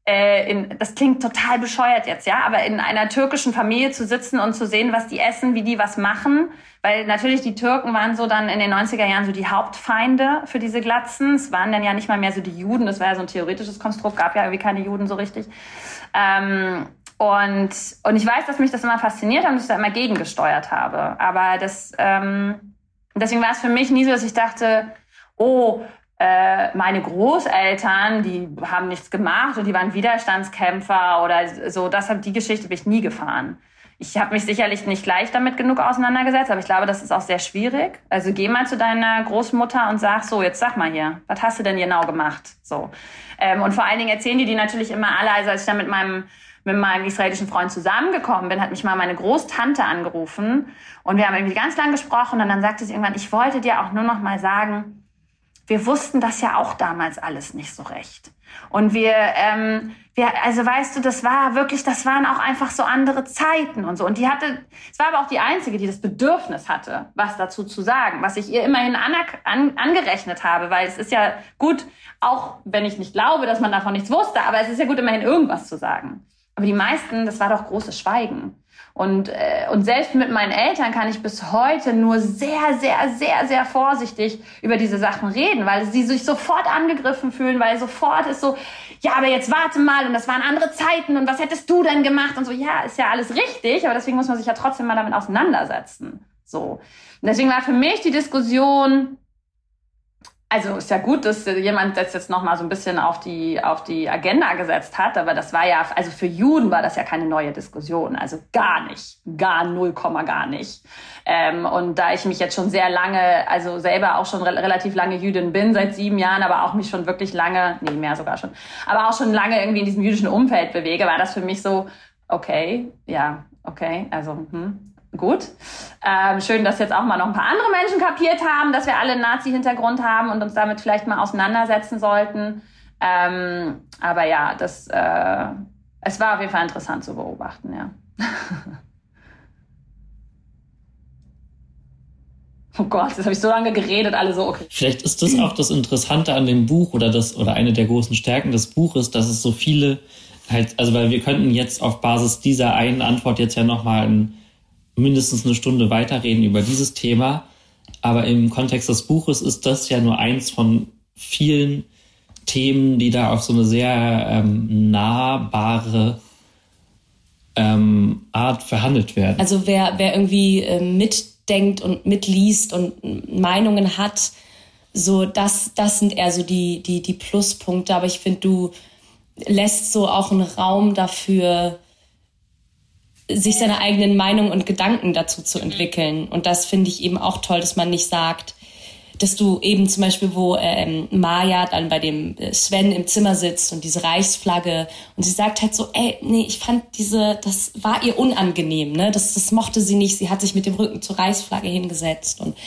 [0.07, 4.39] äh, in, das klingt total bescheuert jetzt, ja, aber in einer türkischen Familie zu sitzen
[4.39, 6.49] und zu sehen, was die essen, wie die was machen.
[6.81, 10.57] Weil natürlich die Türken waren so dann in den 90er Jahren so die Hauptfeinde für
[10.57, 11.35] diese Glatzen.
[11.35, 13.27] Es waren dann ja nicht mal mehr so die Juden, das war ja so ein
[13.27, 15.45] theoretisches Konstrukt, gab ja irgendwie keine Juden so richtig.
[16.15, 16.87] Ähm,
[17.17, 17.69] und,
[18.01, 21.19] und ich weiß, dass mich das immer fasziniert hat und ich da immer gegengesteuert habe.
[21.19, 22.73] Aber das, ähm,
[23.13, 24.91] deswegen war es für mich nie so, dass ich dachte,
[25.37, 25.81] oh,
[26.73, 31.89] meine Großeltern, die haben nichts gemacht und die waren Widerstandskämpfer oder so.
[31.89, 33.57] Das die Geschichte bin ich nie gefahren.
[33.97, 37.21] Ich habe mich sicherlich nicht gleich damit genug auseinandergesetzt, aber ich glaube, das ist auch
[37.21, 37.99] sehr schwierig.
[38.09, 41.59] Also geh mal zu deiner Großmutter und sag so, jetzt sag mal hier, was hast
[41.59, 42.41] du denn genau gemacht?
[42.63, 42.89] So.
[43.37, 45.31] Ähm, und vor allen Dingen erzählen die die natürlich immer alle.
[45.31, 46.23] Also als ich dann mit meinem
[46.63, 50.67] mit meinem israelischen Freund zusammengekommen bin, hat mich mal meine Großtante angerufen
[51.03, 53.81] und wir haben irgendwie ganz lang gesprochen und dann sagte sie irgendwann, ich wollte dir
[53.81, 55.00] auch nur noch mal sagen,
[55.71, 58.33] wir wussten das ja auch damals alles nicht so recht.
[58.71, 62.83] Und wir, ähm, wir, also weißt du, das war wirklich, das waren auch einfach so
[62.83, 64.05] andere Zeiten und so.
[64.05, 67.63] Und die hatte, es war aber auch die einzige, die das Bedürfnis hatte, was dazu
[67.63, 69.13] zu sagen, was ich ihr immerhin an,
[69.45, 71.85] an, angerechnet habe, weil es ist ja gut,
[72.19, 74.99] auch wenn ich nicht glaube, dass man davon nichts wusste, aber es ist ja gut,
[74.99, 76.25] immerhin irgendwas zu sagen.
[76.55, 78.60] Aber die meisten, das war doch großes Schweigen.
[78.93, 83.47] Und, äh, und selbst mit meinen Eltern kann ich bis heute nur sehr, sehr, sehr,
[83.47, 88.41] sehr vorsichtig über diese Sachen reden, weil sie sich sofort angegriffen fühlen, weil sofort ist
[88.41, 88.57] so,
[88.99, 92.03] ja, aber jetzt warte mal und das waren andere Zeiten und was hättest du denn
[92.03, 94.87] gemacht und so, ja, ist ja alles richtig, aber deswegen muss man sich ja trotzdem
[94.87, 96.25] mal damit auseinandersetzen.
[96.43, 96.81] So.
[97.21, 99.17] Und deswegen war für mich die Diskussion,
[100.53, 103.63] also ist ja gut, dass jemand das jetzt noch mal so ein bisschen auf die
[103.63, 107.03] auf die Agenda gesetzt hat, aber das war ja also für Juden war das ja
[107.03, 110.83] keine neue Diskussion, also gar nicht, gar null Komma gar nicht.
[111.25, 114.93] Ähm, und da ich mich jetzt schon sehr lange, also selber auch schon re relativ
[114.93, 118.35] lange Jüdin bin, seit sieben Jahren, aber auch mich schon wirklich lange, nee mehr sogar
[118.35, 118.49] schon,
[118.85, 121.87] aber auch schon lange irgendwie in diesem jüdischen Umfeld bewege, war das für mich so
[122.27, 125.49] okay, ja okay, also hm, Gut.
[126.05, 128.97] Ähm, schön, dass jetzt auch mal noch ein paar andere Menschen kapiert haben, dass wir
[128.97, 132.61] alle einen Nazi-Hintergrund haben und uns damit vielleicht mal auseinandersetzen sollten.
[133.01, 135.45] Ähm, aber ja, das, äh,
[136.01, 137.89] es war auf jeden Fall interessant zu beobachten, ja.
[142.79, 144.65] Oh Gott, jetzt habe ich so lange geredet, alle so, okay.
[144.69, 148.15] Vielleicht ist das auch das Interessante an dem Buch oder das oder eine der großen
[148.15, 149.99] Stärken des Buches, dass es so viele
[150.49, 154.37] halt, also weil wir könnten jetzt auf Basis dieser einen Antwort jetzt ja nochmal ein
[155.01, 157.45] mindestens eine Stunde weiterreden über dieses Thema.
[158.01, 161.85] Aber im Kontext des Buches ist das ja nur eins von vielen
[162.45, 166.19] Themen, die da auf so eine sehr ähm, nahbare
[167.55, 169.39] ähm, Art verhandelt werden.
[169.39, 172.93] Also wer, wer irgendwie äh, mitdenkt und mitliest und
[173.31, 174.31] Meinungen hat,
[174.93, 177.95] so das, das sind eher so die, die, die Pluspunkte.
[177.95, 178.71] Aber ich finde, du
[179.45, 181.79] lässt so auch einen Raum dafür,
[183.35, 186.27] sich seine eigenen Meinungen und Gedanken dazu zu entwickeln.
[186.27, 188.55] Und das finde ich eben auch toll, dass man nicht sagt,
[189.21, 193.35] dass du eben zum Beispiel, wo ähm, Maya dann bei dem äh, Sven im Zimmer
[193.35, 197.71] sitzt und diese Reichsflagge und sie sagt halt so, ey, nee, ich fand diese, das
[197.75, 199.11] war ihr unangenehm, ne?
[199.11, 200.17] Das, das mochte sie nicht.
[200.17, 202.57] Sie hat sich mit dem Rücken zur Reichsflagge hingesetzt und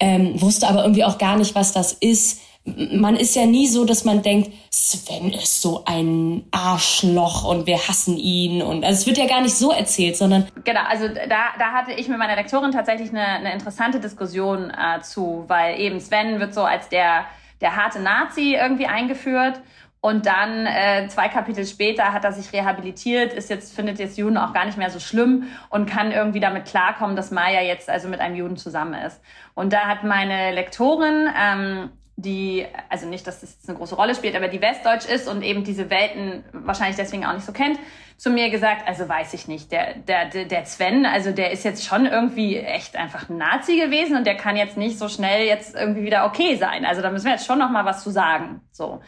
[0.00, 3.84] ähm, wusste aber irgendwie auch gar nicht, was das ist man ist ja nie so,
[3.84, 9.06] dass man denkt, Sven ist so ein Arschloch und wir hassen ihn und also es
[9.06, 10.80] wird ja gar nicht so erzählt, sondern genau.
[10.88, 15.44] Also da, da hatte ich mit meiner Lektorin tatsächlich eine, eine interessante Diskussion äh, zu,
[15.46, 17.26] weil eben Sven wird so als der
[17.60, 19.60] der harte Nazi irgendwie eingeführt
[20.00, 24.36] und dann äh, zwei Kapitel später hat er sich rehabilitiert, ist jetzt findet jetzt Juden
[24.36, 28.08] auch gar nicht mehr so schlimm und kann irgendwie damit klarkommen, dass Maya jetzt also
[28.08, 29.22] mit einem Juden zusammen ist.
[29.54, 34.14] Und da hat meine Lektorin ähm, die, also nicht, dass das jetzt eine große Rolle
[34.14, 37.78] spielt, aber die westdeutsch ist und eben diese Welten wahrscheinlich deswegen auch nicht so kennt,
[38.16, 41.84] zu mir gesagt, also weiß ich nicht, der, der, der Sven, also der ist jetzt
[41.84, 45.74] schon irgendwie echt einfach ein Nazi gewesen und der kann jetzt nicht so schnell jetzt
[45.74, 46.84] irgendwie wieder okay sein.
[46.84, 48.60] Also da müssen wir jetzt schon noch mal was zu sagen.
[48.70, 49.00] So.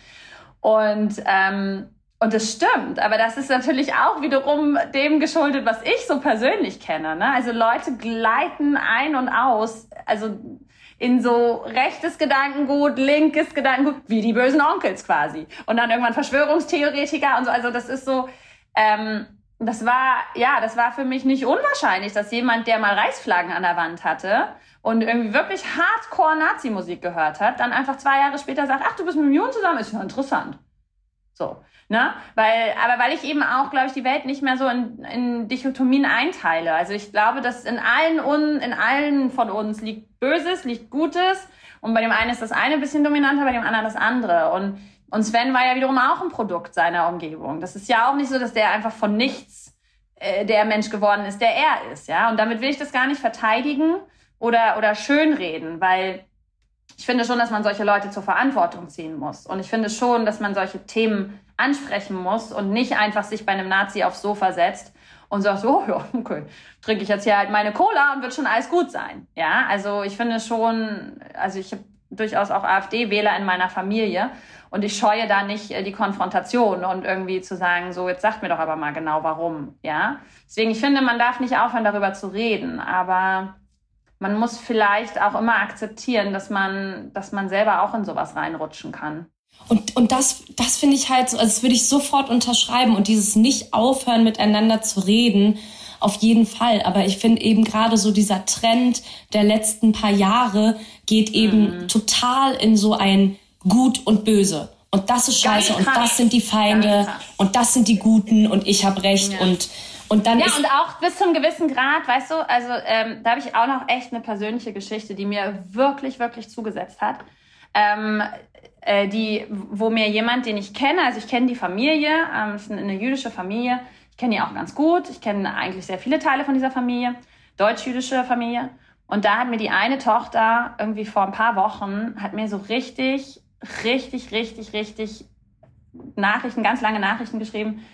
[0.61, 6.07] Und, ähm, und das stimmt, aber das ist natürlich auch wiederum dem geschuldet, was ich
[6.09, 7.14] so persönlich kenne.
[7.14, 7.32] Ne?
[7.32, 9.88] Also Leute gleiten ein und aus.
[10.07, 10.36] Also
[10.99, 15.47] in so rechtes Gedankengut, linkes Gedankengut, wie die bösen Onkels quasi.
[15.66, 17.51] Und dann irgendwann Verschwörungstheoretiker und so.
[17.51, 18.28] Also das ist so,
[18.74, 19.26] ähm,
[19.59, 23.62] das war, ja, das war für mich nicht unwahrscheinlich, dass jemand, der mal Reichsflaggen an
[23.62, 24.49] der Wand hatte
[24.82, 29.16] und irgendwie wirklich Hardcore-Nazi-Musik gehört hat, dann einfach zwei Jahre später sagt, ach, du bist
[29.16, 30.59] mit Millionen zusammen, ist ja interessant.
[31.34, 31.57] So.
[31.89, 32.12] Ne?
[32.34, 35.49] Weil, aber weil ich eben auch, glaube ich, die Welt nicht mehr so in, in
[35.49, 36.74] Dichotomien einteile.
[36.74, 41.47] Also ich glaube, dass in allen, un, in allen von uns liegt Böses, liegt Gutes.
[41.80, 44.51] Und bei dem einen ist das eine ein bisschen dominanter, bei dem anderen das andere.
[44.51, 44.78] Und,
[45.11, 47.61] und Sven war ja wiederum auch ein Produkt seiner Umgebung.
[47.61, 49.76] Das ist ja auch nicht so, dass der einfach von nichts
[50.16, 52.09] äh, der Mensch geworden ist, der er ist.
[52.09, 52.30] Ja?
[52.30, 53.95] Und damit will ich das gar nicht verteidigen
[54.41, 56.24] oder, oder schönreden, weil
[56.99, 59.47] ich finde schon, dass man solche Leute zur Verantwortung ziehen muss.
[59.47, 63.52] Und ich finde schon, dass man solche Themen ansprechen muss und nicht einfach sich bei
[63.52, 64.94] einem Nazi aufs Sofa setzt
[65.28, 66.44] und sagt so, oh, ja, okay,
[66.82, 69.26] trinke ich jetzt hier halt meine Cola und wird schon alles gut sein.
[69.34, 74.30] Ja, also ich finde schon, also ich habe durchaus auch AfD-Wähler in meiner Familie
[74.70, 78.42] und ich scheue da nicht äh, die Konfrontation und irgendwie zu sagen, so jetzt sagt
[78.42, 80.18] mir doch aber mal genau warum, ja.
[80.46, 83.57] Deswegen ich finde, man darf nicht aufhören darüber zu reden, aber
[84.18, 88.92] man muss vielleicht auch immer akzeptieren, dass man, dass man selber auch in sowas reinrutschen
[88.92, 89.26] kann.
[89.68, 93.09] Und, und das, das finde ich halt, so, also das würde ich sofort unterschreiben und
[93.09, 95.59] dieses nicht aufhören, miteinander zu reden,
[95.98, 96.82] auf jeden Fall.
[96.82, 99.02] Aber ich finde eben gerade so dieser Trend
[99.32, 101.88] der letzten paar Jahre geht eben mhm.
[101.88, 103.36] total in so ein
[103.68, 104.72] Gut und Böse.
[104.90, 108.66] Und das ist scheiße und das sind die Feinde und das sind die Guten und
[108.66, 109.40] ich habe recht ja.
[109.40, 109.68] und
[110.09, 113.40] und dann ja, und auch bis zum gewissen Grad, weißt du, also ähm, da habe
[113.40, 117.16] ich auch noch echt eine persönliche Geschichte, die mir wirklich, wirklich zugesetzt hat.
[117.74, 118.22] Ähm,
[118.87, 122.70] äh, die, wo mir jemand, den ich kenne, also ich kenne die Familie, ähm, ist
[122.70, 123.80] eine, jüdische Familie,
[124.11, 127.16] ich kenne die auch ganz gut, ich kenne eigentlich sehr viele Teile von dieser Familie,
[127.57, 128.70] deutsch-jüdische Familie.
[129.07, 132.57] Und da hat mir die eine Tochter irgendwie vor ein paar Wochen, hat mir so
[132.57, 133.41] richtig,
[133.84, 135.24] richtig, richtig, richtig
[136.14, 137.84] Nachrichten, ganz lange Nachrichten geschrieben,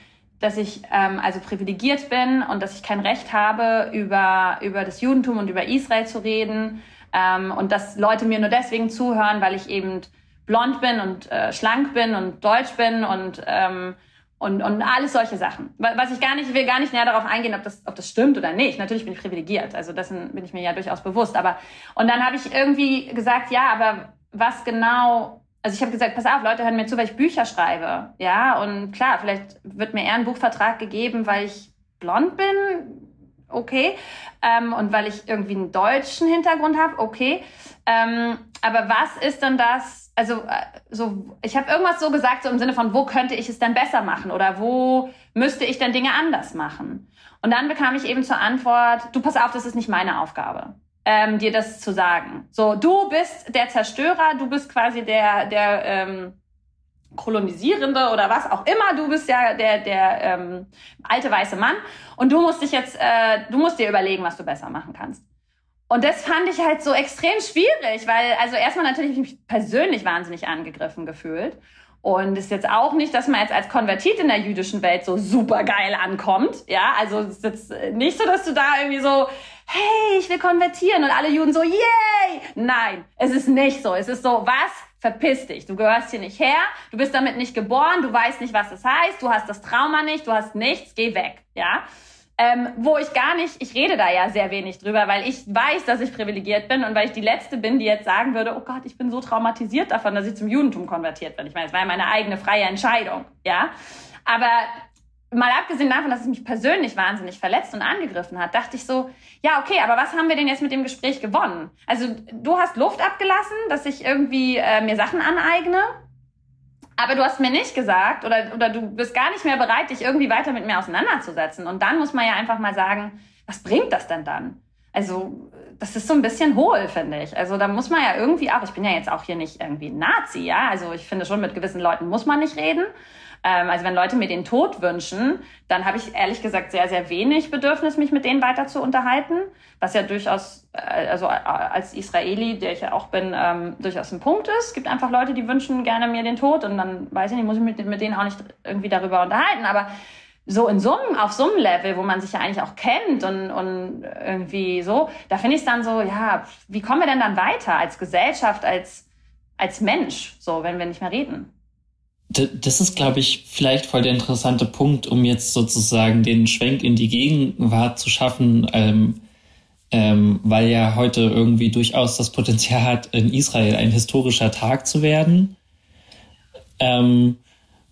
[0.40, 5.00] dass ich ähm, also privilegiert bin und dass ich kein Recht habe, über, über das
[5.00, 6.82] Judentum und über Israel zu reden
[7.14, 10.00] Ähm, und dass Leute mir nur deswegen zuhören, weil ich eben
[10.46, 13.94] blond bin und äh, schlank bin und deutsch bin und ähm,
[14.42, 15.72] und, und alles solche Sachen.
[15.78, 18.08] Was ich gar nicht, ich will gar nicht näher darauf eingehen, ob das, ob das
[18.08, 18.76] stimmt oder nicht.
[18.76, 21.36] Natürlich bin ich privilegiert, also dessen bin ich mir ja durchaus bewusst.
[21.36, 21.58] Aber
[21.94, 25.44] und dann habe ich irgendwie gesagt, ja, aber was genau?
[25.62, 28.60] Also ich habe gesagt, pass auf, Leute hören mir zu, weil ich Bücher schreibe, ja.
[28.60, 31.70] Und klar, vielleicht wird mir eher ein Buchvertrag gegeben, weil ich
[32.00, 33.06] blond bin,
[33.48, 33.96] okay.
[34.42, 37.44] Ähm, und weil ich irgendwie einen deutschen Hintergrund habe, okay.
[37.86, 40.12] Ähm, aber was ist denn das?
[40.14, 43.48] Also äh, so, ich habe irgendwas so gesagt, so im Sinne von, wo könnte ich
[43.48, 47.10] es denn besser machen oder wo müsste ich denn Dinge anders machen?
[47.42, 50.76] Und dann bekam ich eben zur Antwort, du pass auf, das ist nicht meine Aufgabe,
[51.04, 52.46] ähm, dir das zu sagen.
[52.50, 56.40] So, du bist der Zerstörer, du bist quasi der, der ähm,
[57.16, 58.96] Kolonisierende oder was auch immer.
[58.96, 60.66] Du bist ja der, der ähm,
[61.02, 61.74] alte weiße Mann
[62.16, 65.24] und du musst dich jetzt, äh, du musst dir überlegen, was du besser machen kannst.
[65.92, 70.06] Und das fand ich halt so extrem schwierig, weil also erstmal natürlich ich mich persönlich
[70.06, 71.58] wahnsinnig angegriffen gefühlt.
[72.00, 75.18] Und ist jetzt auch nicht, dass man jetzt als Konvertit in der jüdischen Welt so
[75.18, 76.64] super geil ankommt.
[76.66, 79.28] Ja, also ist jetzt nicht so, dass du da irgendwie so,
[79.66, 82.40] hey, ich will konvertieren und alle Juden so, yay!
[82.54, 83.94] Nein, es ist nicht so.
[83.94, 84.72] Es ist so, was?
[84.98, 85.66] verpiss dich.
[85.66, 86.60] Du gehörst hier nicht her,
[86.92, 90.04] du bist damit nicht geboren, du weißt nicht, was das heißt, du hast das Trauma
[90.04, 91.82] nicht, du hast nichts, geh weg, ja.
[92.38, 95.84] Ähm, wo ich gar nicht, ich rede da ja sehr wenig drüber, weil ich weiß,
[95.84, 98.60] dass ich privilegiert bin und weil ich die Letzte bin, die jetzt sagen würde, oh
[98.60, 101.46] Gott, ich bin so traumatisiert davon, dass ich zum Judentum konvertiert bin.
[101.46, 103.70] Ich meine, es war ja meine eigene freie Entscheidung, ja.
[104.24, 104.48] Aber
[105.32, 109.10] mal abgesehen davon, dass es mich persönlich wahnsinnig verletzt und angegriffen hat, dachte ich so,
[109.42, 111.70] ja, okay, aber was haben wir denn jetzt mit dem Gespräch gewonnen?
[111.86, 115.82] Also du hast Luft abgelassen, dass ich irgendwie äh, mir Sachen aneigne,
[117.02, 120.02] aber du hast mir nicht gesagt oder, oder du bist gar nicht mehr bereit, dich
[120.02, 121.66] irgendwie weiter mit mir auseinanderzusetzen.
[121.66, 124.60] Und dann muss man ja einfach mal sagen, was bringt das denn dann?
[124.92, 127.36] Also das ist so ein bisschen hohl, finde ich.
[127.36, 129.90] Also da muss man ja irgendwie auch, ich bin ja jetzt auch hier nicht irgendwie
[129.90, 130.68] Nazi, ja.
[130.68, 132.84] Also ich finde schon, mit gewissen Leuten muss man nicht reden.
[133.44, 137.10] Ähm, also wenn Leute mir den Tod wünschen, dann habe ich ehrlich gesagt sehr, sehr
[137.10, 139.34] wenig Bedürfnis, mich mit denen weiter zu unterhalten,
[139.80, 144.12] was ja durchaus, äh, also äh, als Israeli, der ich ja auch bin, ähm, durchaus
[144.12, 144.68] ein Punkt ist.
[144.68, 147.46] Es gibt einfach Leute, die wünschen gerne mir den Tod und dann weiß ich nicht,
[147.46, 149.64] muss ich mit, mit denen auch nicht irgendwie darüber unterhalten.
[149.64, 149.88] Aber
[150.46, 154.82] so in Summen, auf Summenlevel, wo man sich ja eigentlich auch kennt und, und irgendwie
[154.82, 157.98] so, da finde ich es dann so, ja, wie kommen wir denn dann weiter als
[157.98, 159.08] Gesellschaft, als,
[159.56, 161.52] als Mensch, so, wenn wir nicht mehr reden?
[162.32, 166.96] Das ist, glaube ich, vielleicht voll der interessante Punkt, um jetzt sozusagen den Schwenk in
[166.96, 169.14] die Gegenwart zu schaffen, ähm,
[169.90, 175.02] ähm, weil ja heute irgendwie durchaus das Potenzial hat, in Israel ein historischer Tag zu
[175.02, 175.56] werden.
[176.78, 177.36] Ähm,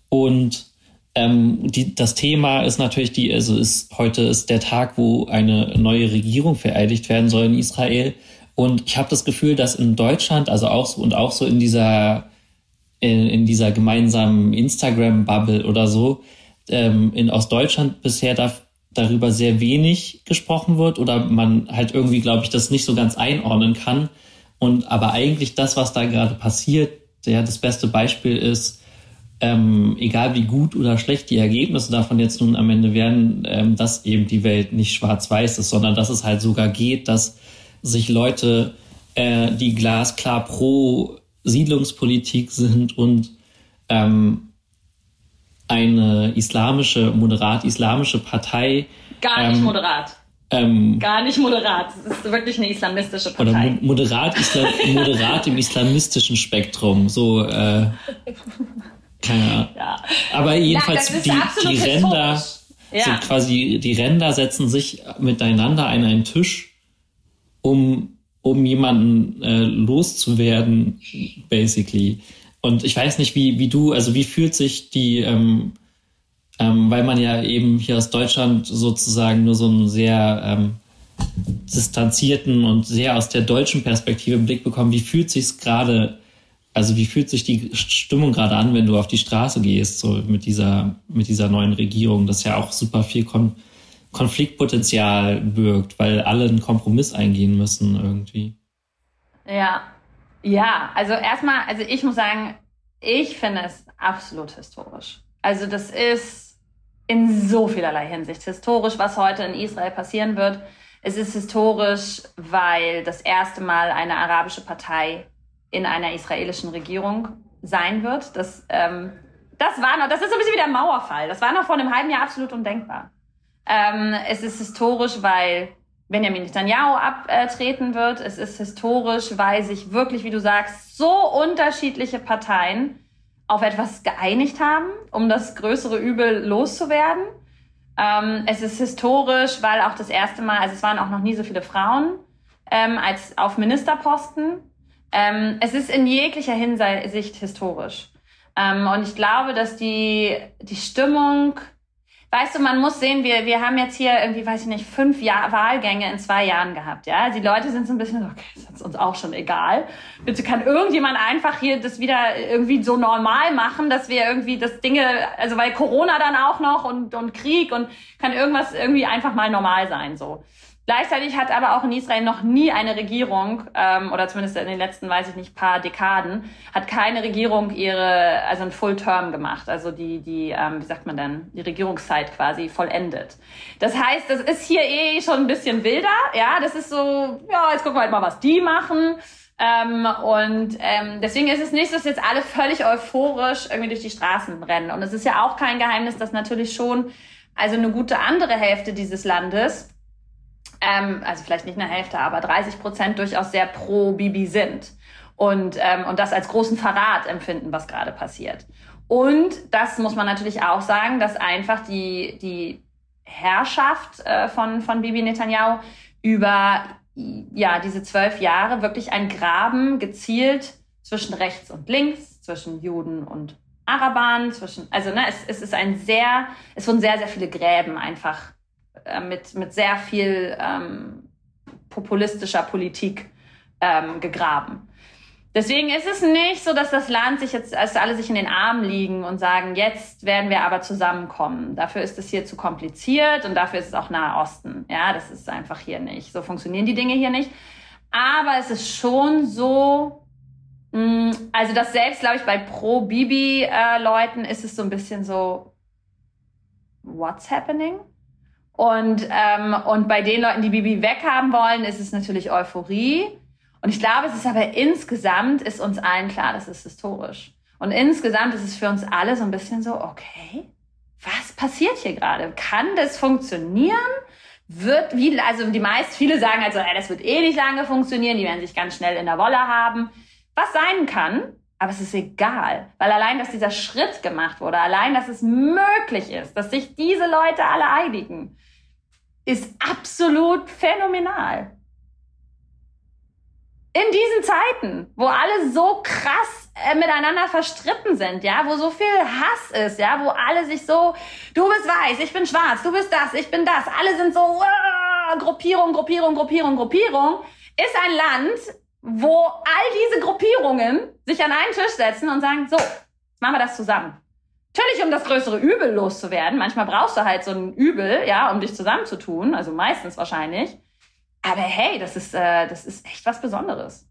[0.09, 0.65] und
[1.13, 5.77] ähm, die, das Thema ist natürlich die, also ist heute ist der Tag, wo eine
[5.77, 8.13] neue Regierung vereidigt werden soll in Israel.
[8.55, 11.59] Und ich habe das Gefühl, dass in Deutschland, also auch so und auch so in
[11.59, 12.30] dieser
[13.01, 16.21] in, in dieser gemeinsamen Instagram-Bubble oder so
[16.69, 18.53] ähm, in, aus Deutschland bisher da,
[18.93, 23.17] darüber sehr wenig gesprochen wird oder man halt irgendwie, glaube ich, das nicht so ganz
[23.17, 24.09] einordnen kann.
[24.59, 26.91] Und aber eigentlich das, was da gerade passiert,
[27.25, 28.81] ja, das beste Beispiel ist,
[29.39, 33.75] ähm, egal wie gut oder schlecht die Ergebnisse davon jetzt nun am Ende werden, ähm,
[33.75, 37.39] dass eben die Welt nicht schwarz-weiß ist, sondern dass es halt sogar geht, dass
[37.81, 38.75] sich Leute,
[39.15, 43.31] äh, die glasklar pro Siedlungspolitik sind und
[43.89, 44.51] ähm,
[45.67, 48.87] eine islamische, moderat-islamische Partei.
[49.21, 50.17] Gar nicht ähm, moderat.
[50.53, 51.93] Ähm, Gar nicht moderat.
[52.05, 53.71] Es ist wirklich eine islamistische Partei.
[53.71, 57.07] Oder moderat, Islam, moderat im islamistischen Spektrum.
[57.07, 57.87] So, äh,
[59.21, 59.69] keine Ahnung.
[59.77, 59.95] Ja.
[60.33, 62.43] Aber jedenfalls ja, die, die Ränder,
[62.91, 63.03] ja.
[63.05, 66.75] so quasi die Ränder setzen sich miteinander an einen Tisch,
[67.61, 70.99] um um jemanden äh, loszuwerden,
[71.49, 72.19] basically.
[72.61, 75.73] Und ich weiß nicht, wie, wie du, also wie fühlt sich die, ähm,
[76.59, 80.73] ähm, weil man ja eben hier aus Deutschland sozusagen nur so einen sehr ähm,
[81.37, 86.17] distanzierten und sehr aus der deutschen Perspektive Blick bekommt, wie fühlt sich's gerade,
[86.73, 90.21] also wie fühlt sich die Stimmung gerade an, wenn du auf die Straße gehst, so
[90.27, 93.53] mit dieser, mit dieser neuen Regierung, das ja auch super viel kommt
[94.11, 98.57] Konfliktpotenzial birgt, weil alle einen Kompromiss eingehen müssen irgendwie.
[99.45, 99.81] Ja,
[100.43, 102.55] ja, also erstmal, also ich muss sagen,
[102.99, 105.21] ich finde es absolut historisch.
[105.41, 106.59] Also das ist
[107.07, 110.59] in so vielerlei Hinsicht historisch, was heute in Israel passieren wird.
[111.01, 115.25] Es ist historisch, weil das erste Mal eine arabische Partei
[115.71, 117.29] in einer israelischen Regierung
[117.61, 118.35] sein wird.
[118.35, 119.11] Das, ähm,
[119.57, 121.27] das war noch, das ist so ein bisschen wie der Mauerfall.
[121.27, 123.11] Das war noch vor einem halben Jahr absolut undenkbar.
[123.65, 125.69] Ähm, es ist historisch, weil
[126.09, 128.19] Benjamin Netanyahu abtreten wird.
[128.19, 132.99] Es ist historisch, weil sich wirklich, wie du sagst, so unterschiedliche Parteien
[133.47, 137.23] auf etwas geeinigt haben, um das größere Übel loszuwerden.
[137.97, 141.35] Ähm, es ist historisch, weil auch das erste Mal, also es waren auch noch nie
[141.35, 142.19] so viele Frauen
[142.69, 144.59] ähm, als auf Ministerposten.
[145.11, 148.09] Ähm, es ist in jeglicher Hinsicht historisch.
[148.55, 151.59] Ähm, und ich glaube, dass die, die Stimmung
[152.31, 155.21] weißt du, man muss sehen, wir, wir haben jetzt hier irgendwie, weiß ich nicht, fünf
[155.21, 157.29] Jahr Wahlgänge in zwei Jahren gehabt, ja.
[157.29, 159.85] Die Leute sind so ein bisschen, okay, ist uns auch schon egal.
[160.23, 164.79] Bitte kann irgendjemand einfach hier das wieder irgendwie so normal machen, dass wir irgendwie das
[164.79, 165.05] Dinge,
[165.37, 169.49] also weil Corona dann auch noch und, und Krieg und kann irgendwas irgendwie einfach mal
[169.49, 170.43] normal sein, so.
[170.87, 174.79] Gleichzeitig hat aber auch in Israel noch nie eine Regierung, ähm, oder zumindest in den
[174.79, 179.69] letzten, weiß ich nicht, paar Dekaden, hat keine Regierung ihre, also ein Full Term gemacht,
[179.69, 183.37] also die, die, ähm, wie sagt man denn, die Regierungszeit quasi vollendet.
[183.79, 187.69] Das heißt, das ist hier eh schon ein bisschen wilder, ja, das ist so, ja,
[187.71, 189.17] jetzt gucken wir halt mal, was die machen.
[189.59, 194.09] Ähm, und ähm, deswegen ist es nicht, dass jetzt alle völlig euphorisch irgendwie durch die
[194.09, 194.89] Straßen rennen.
[194.89, 197.11] Und es ist ja auch kein Geheimnis, dass natürlich schon,
[197.53, 199.90] also eine gute andere Hälfte dieses Landes,
[200.81, 204.91] ähm, also vielleicht nicht eine Hälfte, aber 30 Prozent durchaus sehr pro Bibi sind
[205.35, 208.65] und, ähm, und das als großen Verrat empfinden, was gerade passiert.
[209.07, 212.83] Und das muss man natürlich auch sagen, dass einfach die, die
[213.23, 215.79] Herrschaft äh, von, von Bibi Netanyahu
[216.21, 216.83] über
[217.15, 223.57] ja, diese zwölf Jahre wirklich ein Graben gezielt zwischen rechts und links, zwischen Juden und
[223.85, 227.97] Arabern, zwischen, also ne, es, es ist ein sehr, es wurden sehr, sehr viele Gräben
[227.97, 228.53] einfach
[229.05, 231.29] äh, mit, mit sehr viel ähm,
[231.89, 233.29] populistischer Politik
[233.79, 234.87] ähm, gegraben.
[235.53, 238.47] Deswegen ist es nicht so, dass das Land sich jetzt, als alle sich in den
[238.47, 241.75] Armen liegen und sagen, jetzt werden wir aber zusammenkommen.
[241.75, 244.85] Dafür ist es hier zu kompliziert und dafür ist es auch Nahe Osten.
[244.89, 246.31] Ja, das ist einfach hier nicht.
[246.31, 247.51] So funktionieren die Dinge hier nicht.
[248.11, 250.23] Aber es ist schon so,
[250.93, 255.25] mh, mm, also das selbst, glaube ich, bei Pro-Bibi-Leuten äh, ist es so ein bisschen
[255.25, 255.73] so,
[257.03, 257.99] what's happening?
[258.73, 263.27] Und, ähm, und bei den Leuten, die Bibi weghaben wollen, ist es natürlich Euphorie.
[263.81, 267.53] Und ich glaube, es ist aber insgesamt, ist uns allen klar, das ist historisch.
[267.79, 270.69] Und insgesamt ist es für uns alle so ein bisschen so, okay,
[271.23, 272.51] was passiert hier gerade?
[272.55, 273.97] Kann das funktionieren?
[274.67, 278.37] Wird, wie, also die meisten, viele sagen also, ey, das wird eh nicht lange funktionieren,
[278.37, 280.09] die werden sich ganz schnell in der Wolle haben.
[280.55, 285.15] Was sein kann, aber es ist egal, weil allein, dass dieser Schritt gemacht wurde, allein,
[285.15, 288.55] dass es möglich ist, dass sich diese Leute alle einigen,
[289.45, 291.75] ist absolut phänomenal.
[293.93, 299.07] In diesen Zeiten, wo alle so krass äh, miteinander verstritten sind, ja, wo so viel
[299.17, 301.15] Hass ist, ja, wo alle sich so,
[301.55, 304.39] du bist weiß, ich bin schwarz, du bist das, ich bin das, alle sind so,
[304.39, 307.39] uh, Gruppierung, Gruppierung, Gruppierung, Gruppierung,
[307.75, 308.59] ist ein Land,
[309.01, 312.77] wo all diese Gruppierungen sich an einen Tisch setzen und sagen, so,
[313.39, 314.17] machen wir das zusammen.
[314.73, 316.57] Natürlich, um das größere Übel loszuwerden.
[316.57, 319.53] Manchmal brauchst du halt so ein Übel, ja, um dich zusammenzutun.
[319.53, 320.77] Also meistens wahrscheinlich.
[321.41, 324.07] Aber hey, das ist, äh, das ist echt was Besonderes.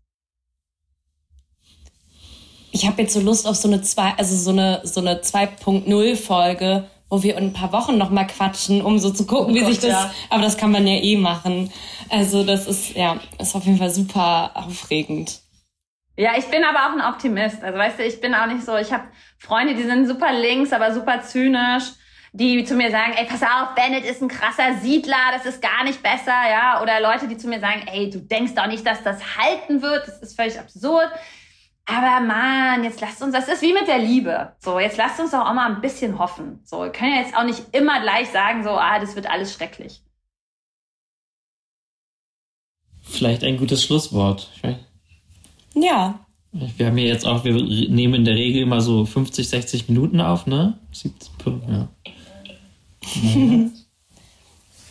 [2.73, 6.17] Ich habe jetzt so Lust auf so eine zwei, also so eine so eine 2.0
[6.17, 9.55] Folge, wo wir in ein paar Wochen noch mal quatschen, um so zu gucken, oh
[9.55, 9.91] wie Gott, sich das.
[9.91, 10.15] Ja.
[10.31, 11.71] Aber das kann man ja eh machen.
[12.09, 15.41] Also das ist ja, ist auf jeden Fall super aufregend.
[16.17, 17.63] Ja, ich bin aber auch ein Optimist.
[17.63, 19.05] Also weißt du, ich bin auch nicht so, ich habe
[19.39, 21.85] Freunde, die sind super links, aber super zynisch,
[22.33, 25.83] die zu mir sagen, ey, pass auf, Bennett ist ein krasser Siedler, das ist gar
[25.83, 26.81] nicht besser, ja.
[26.83, 30.07] Oder Leute, die zu mir sagen, ey, du denkst doch nicht, dass das halten wird,
[30.07, 31.11] das ist völlig absurd.
[31.91, 34.53] Aber man, jetzt lasst uns, das ist wie mit der Liebe.
[34.61, 36.61] So, jetzt lasst uns doch auch mal ein bisschen hoffen.
[36.65, 39.53] So, wir können ja jetzt auch nicht immer gleich sagen, so, ah, das wird alles
[39.53, 40.01] schrecklich.
[43.03, 44.51] Vielleicht ein gutes Schlusswort.
[45.75, 46.21] Ja.
[46.53, 50.21] Wir haben hier jetzt auch, wir nehmen in der Regel immer so 50, 60 Minuten
[50.21, 50.79] auf, ne?
[50.93, 51.31] 70,
[51.69, 51.89] ja.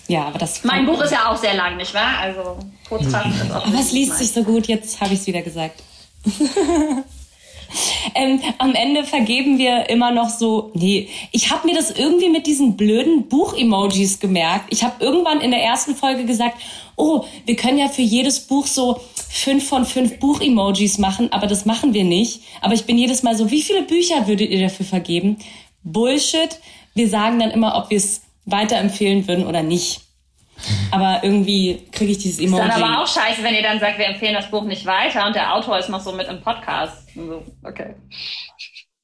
[0.07, 0.63] ja, aber das.
[0.63, 2.17] Mein Buch ist ja auch sehr lang, nicht wahr?
[2.19, 3.65] Also kurzfassend ist auch.
[3.65, 5.83] Aber es liest sich so gut, jetzt habe ich es wieder gesagt.
[8.15, 12.47] ähm, am Ende vergeben wir immer noch so, nee, ich habe mir das irgendwie mit
[12.47, 14.65] diesen blöden Buch-Emojis gemerkt.
[14.69, 16.57] Ich habe irgendwann in der ersten Folge gesagt,
[16.95, 18.99] oh, wir können ja für jedes Buch so
[19.29, 22.41] fünf von fünf Buch-Emojis machen, aber das machen wir nicht.
[22.61, 25.37] Aber ich bin jedes Mal so, wie viele Bücher würdet ihr dafür vergeben?
[25.83, 26.59] Bullshit.
[26.93, 30.01] Wir sagen dann immer, ob wir es weiterempfehlen würden oder nicht.
[30.91, 32.63] Aber irgendwie kriege ich dieses Emoji.
[32.63, 35.25] Ist dann aber auch scheiße, wenn ihr dann sagt, wir empfehlen das Buch nicht weiter
[35.25, 37.07] und der Autor ist noch so mit im Podcast.
[37.15, 37.95] So, okay.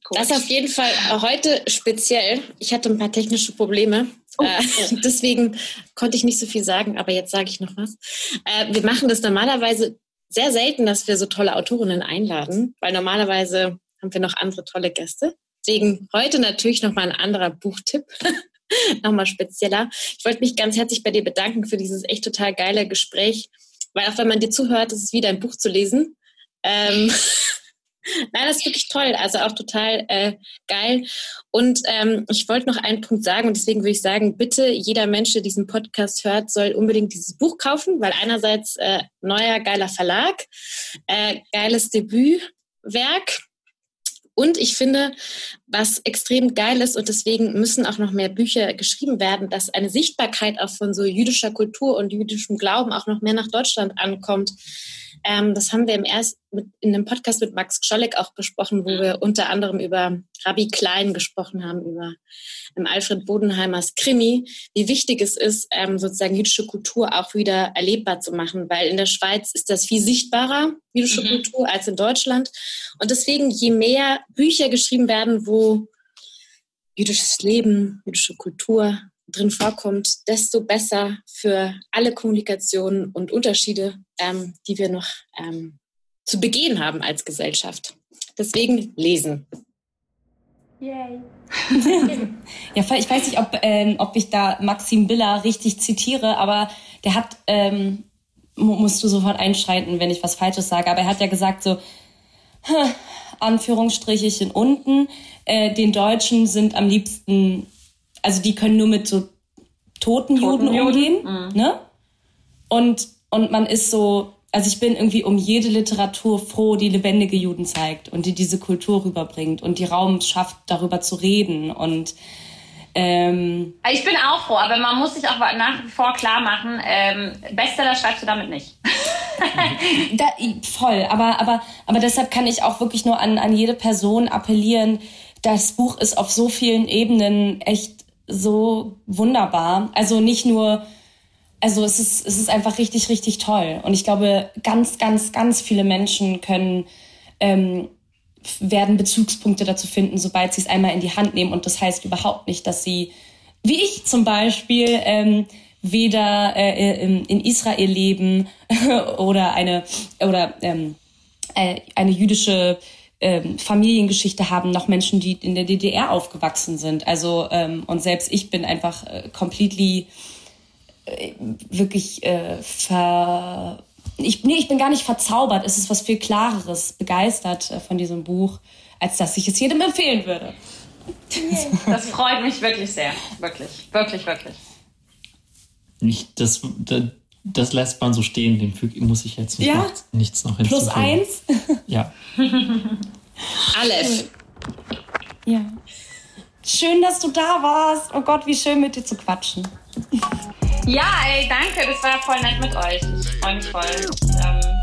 [0.09, 0.19] Cool.
[0.19, 0.91] Das auf jeden Fall
[1.21, 2.41] heute speziell.
[2.59, 4.07] Ich hatte ein paar technische Probleme.
[4.37, 4.43] Oh.
[4.43, 4.61] Äh,
[5.03, 5.57] deswegen
[5.95, 7.97] konnte ich nicht so viel sagen, aber jetzt sage ich noch was.
[8.45, 9.97] Äh, wir machen das normalerweise
[10.29, 14.91] sehr selten, dass wir so tolle Autorinnen einladen, weil normalerweise haben wir noch andere tolle
[14.91, 15.35] Gäste.
[15.65, 18.03] Deswegen heute natürlich nochmal ein anderer Buchtipp.
[19.03, 19.89] nochmal spezieller.
[20.17, 23.49] Ich wollte mich ganz herzlich bei dir bedanken für dieses echt total geile Gespräch,
[23.93, 26.15] weil auch wenn man dir zuhört, ist es wie dein Buch zu lesen.
[26.63, 27.11] Ähm,
[28.33, 30.33] Nein, das ist wirklich toll, also auch total äh,
[30.67, 31.05] geil.
[31.51, 35.07] Und ähm, ich wollte noch einen Punkt sagen und deswegen würde ich sagen, bitte jeder
[35.07, 39.89] Mensch, der diesen Podcast hört, soll unbedingt dieses Buch kaufen, weil einerseits äh, neuer geiler
[39.89, 40.35] Verlag,
[41.07, 43.41] äh, geiles Debütwerk.
[44.35, 45.13] Und ich finde,
[45.65, 49.89] was extrem geil ist, und deswegen müssen auch noch mehr Bücher geschrieben werden, dass eine
[49.89, 54.51] Sichtbarkeit auch von so jüdischer Kultur und jüdischem Glauben auch noch mehr nach Deutschland ankommt.
[55.27, 58.85] Ähm, das haben wir im erst mit, in einem Podcast mit Max Scholleck auch besprochen,
[58.85, 62.13] wo wir unter anderem über Rabbi Klein gesprochen haben, über
[62.77, 68.19] ähm, Alfred Bodenheimers Krimi, wie wichtig es ist, ähm, sozusagen jüdische Kultur auch wieder erlebbar
[68.19, 71.29] zu machen, weil in der Schweiz ist das viel sichtbarer, jüdische mhm.
[71.29, 72.51] Kultur, als in Deutschland.
[73.01, 75.87] Und deswegen, je mehr Bücher geschrieben werden, wo
[76.95, 78.99] jüdisches Leben, jüdische Kultur
[79.35, 85.07] drin vorkommt, desto besser für alle Kommunikationen und Unterschiede, ähm, die wir noch
[85.37, 85.79] ähm,
[86.23, 87.95] zu begehen haben als Gesellschaft.
[88.37, 89.47] Deswegen lesen.
[90.79, 91.21] Yay.
[92.75, 96.69] ja, ich weiß nicht, ob, ähm, ob ich da Maxim Biller richtig zitiere, aber
[97.03, 98.03] der hat, ähm,
[98.55, 101.77] musst du sofort einschreiten, wenn ich was Falsches sage, aber er hat ja gesagt so,
[103.39, 105.07] Anführungsstrichechen unten,
[105.45, 107.67] äh, den Deutschen sind am liebsten
[108.25, 109.29] also die können nur mit so
[109.99, 111.23] toten, toten Juden, Juden, umgehen.
[111.23, 111.61] Mhm.
[111.61, 111.79] Ne?
[112.67, 117.37] Und, und man ist so, also ich bin irgendwie um jede Literatur froh, die lebendige
[117.37, 122.15] Juden zeigt und die diese Kultur rüberbringt und die Raum schafft, darüber zu reden und
[122.97, 126.81] ähm, ich bin auch froh, aber man muss sich auch nach wie vor klar machen,
[126.85, 128.77] ähm, Bestseller schreibst du damit nicht.
[130.13, 130.25] da,
[130.63, 134.99] voll, aber, aber, aber deshalb kann ich auch wirklich nur an, an jede Person appellieren.
[135.41, 137.94] Das Buch ist auf so vielen Ebenen echt
[138.27, 139.91] so wunderbar.
[139.93, 140.85] Also nicht nur,
[141.59, 143.81] also es ist, es ist einfach richtig, richtig toll.
[143.83, 146.85] Und ich glaube, ganz, ganz, ganz viele Menschen können,
[147.39, 147.89] ähm,
[148.59, 151.51] werden Bezugspunkte dazu finden, sobald sie es einmal in die Hand nehmen.
[151.51, 153.11] Und das heißt überhaupt nicht, dass sie,
[153.63, 155.45] wie ich zum Beispiel, ähm,
[155.91, 158.47] weder äh, in, in Israel leben
[159.17, 159.83] oder eine
[160.19, 160.95] oder ähm,
[161.53, 162.79] äh, eine jüdische
[163.21, 167.07] ähm, Familiengeschichte haben, noch Menschen, die in der DDR aufgewachsen sind.
[167.07, 170.07] Also ähm, und selbst ich bin einfach äh, completely
[171.05, 171.31] äh,
[171.69, 173.83] wirklich äh, ver
[174.17, 175.65] ich, nee, ich bin gar nicht verzaubert.
[175.65, 178.59] Es ist was viel Klareres, begeistert äh, von diesem Buch,
[178.99, 180.53] als dass ich es jedem empfehlen würde.
[181.85, 183.13] Das freut mich wirklich sehr.
[183.39, 184.55] Wirklich, wirklich, wirklich.
[185.99, 186.61] Nicht, das,
[187.45, 189.83] das lässt man so stehen, dem füg, muss ich jetzt ja?
[189.83, 190.81] nichts, nichts noch hinzufügen.
[190.81, 191.43] Plus eins?
[191.85, 192.11] Ja.
[193.79, 194.25] Alles.
[195.45, 195.61] Ja.
[196.65, 198.11] Schön, dass du da warst.
[198.15, 199.67] Oh Gott, wie schön mit dir zu quatschen.
[200.87, 201.87] Ja, ey, danke.
[201.87, 203.01] Das war voll nett mit euch.
[203.21, 203.83] Ich freue mich voll.
[204.43, 204.75] Ähm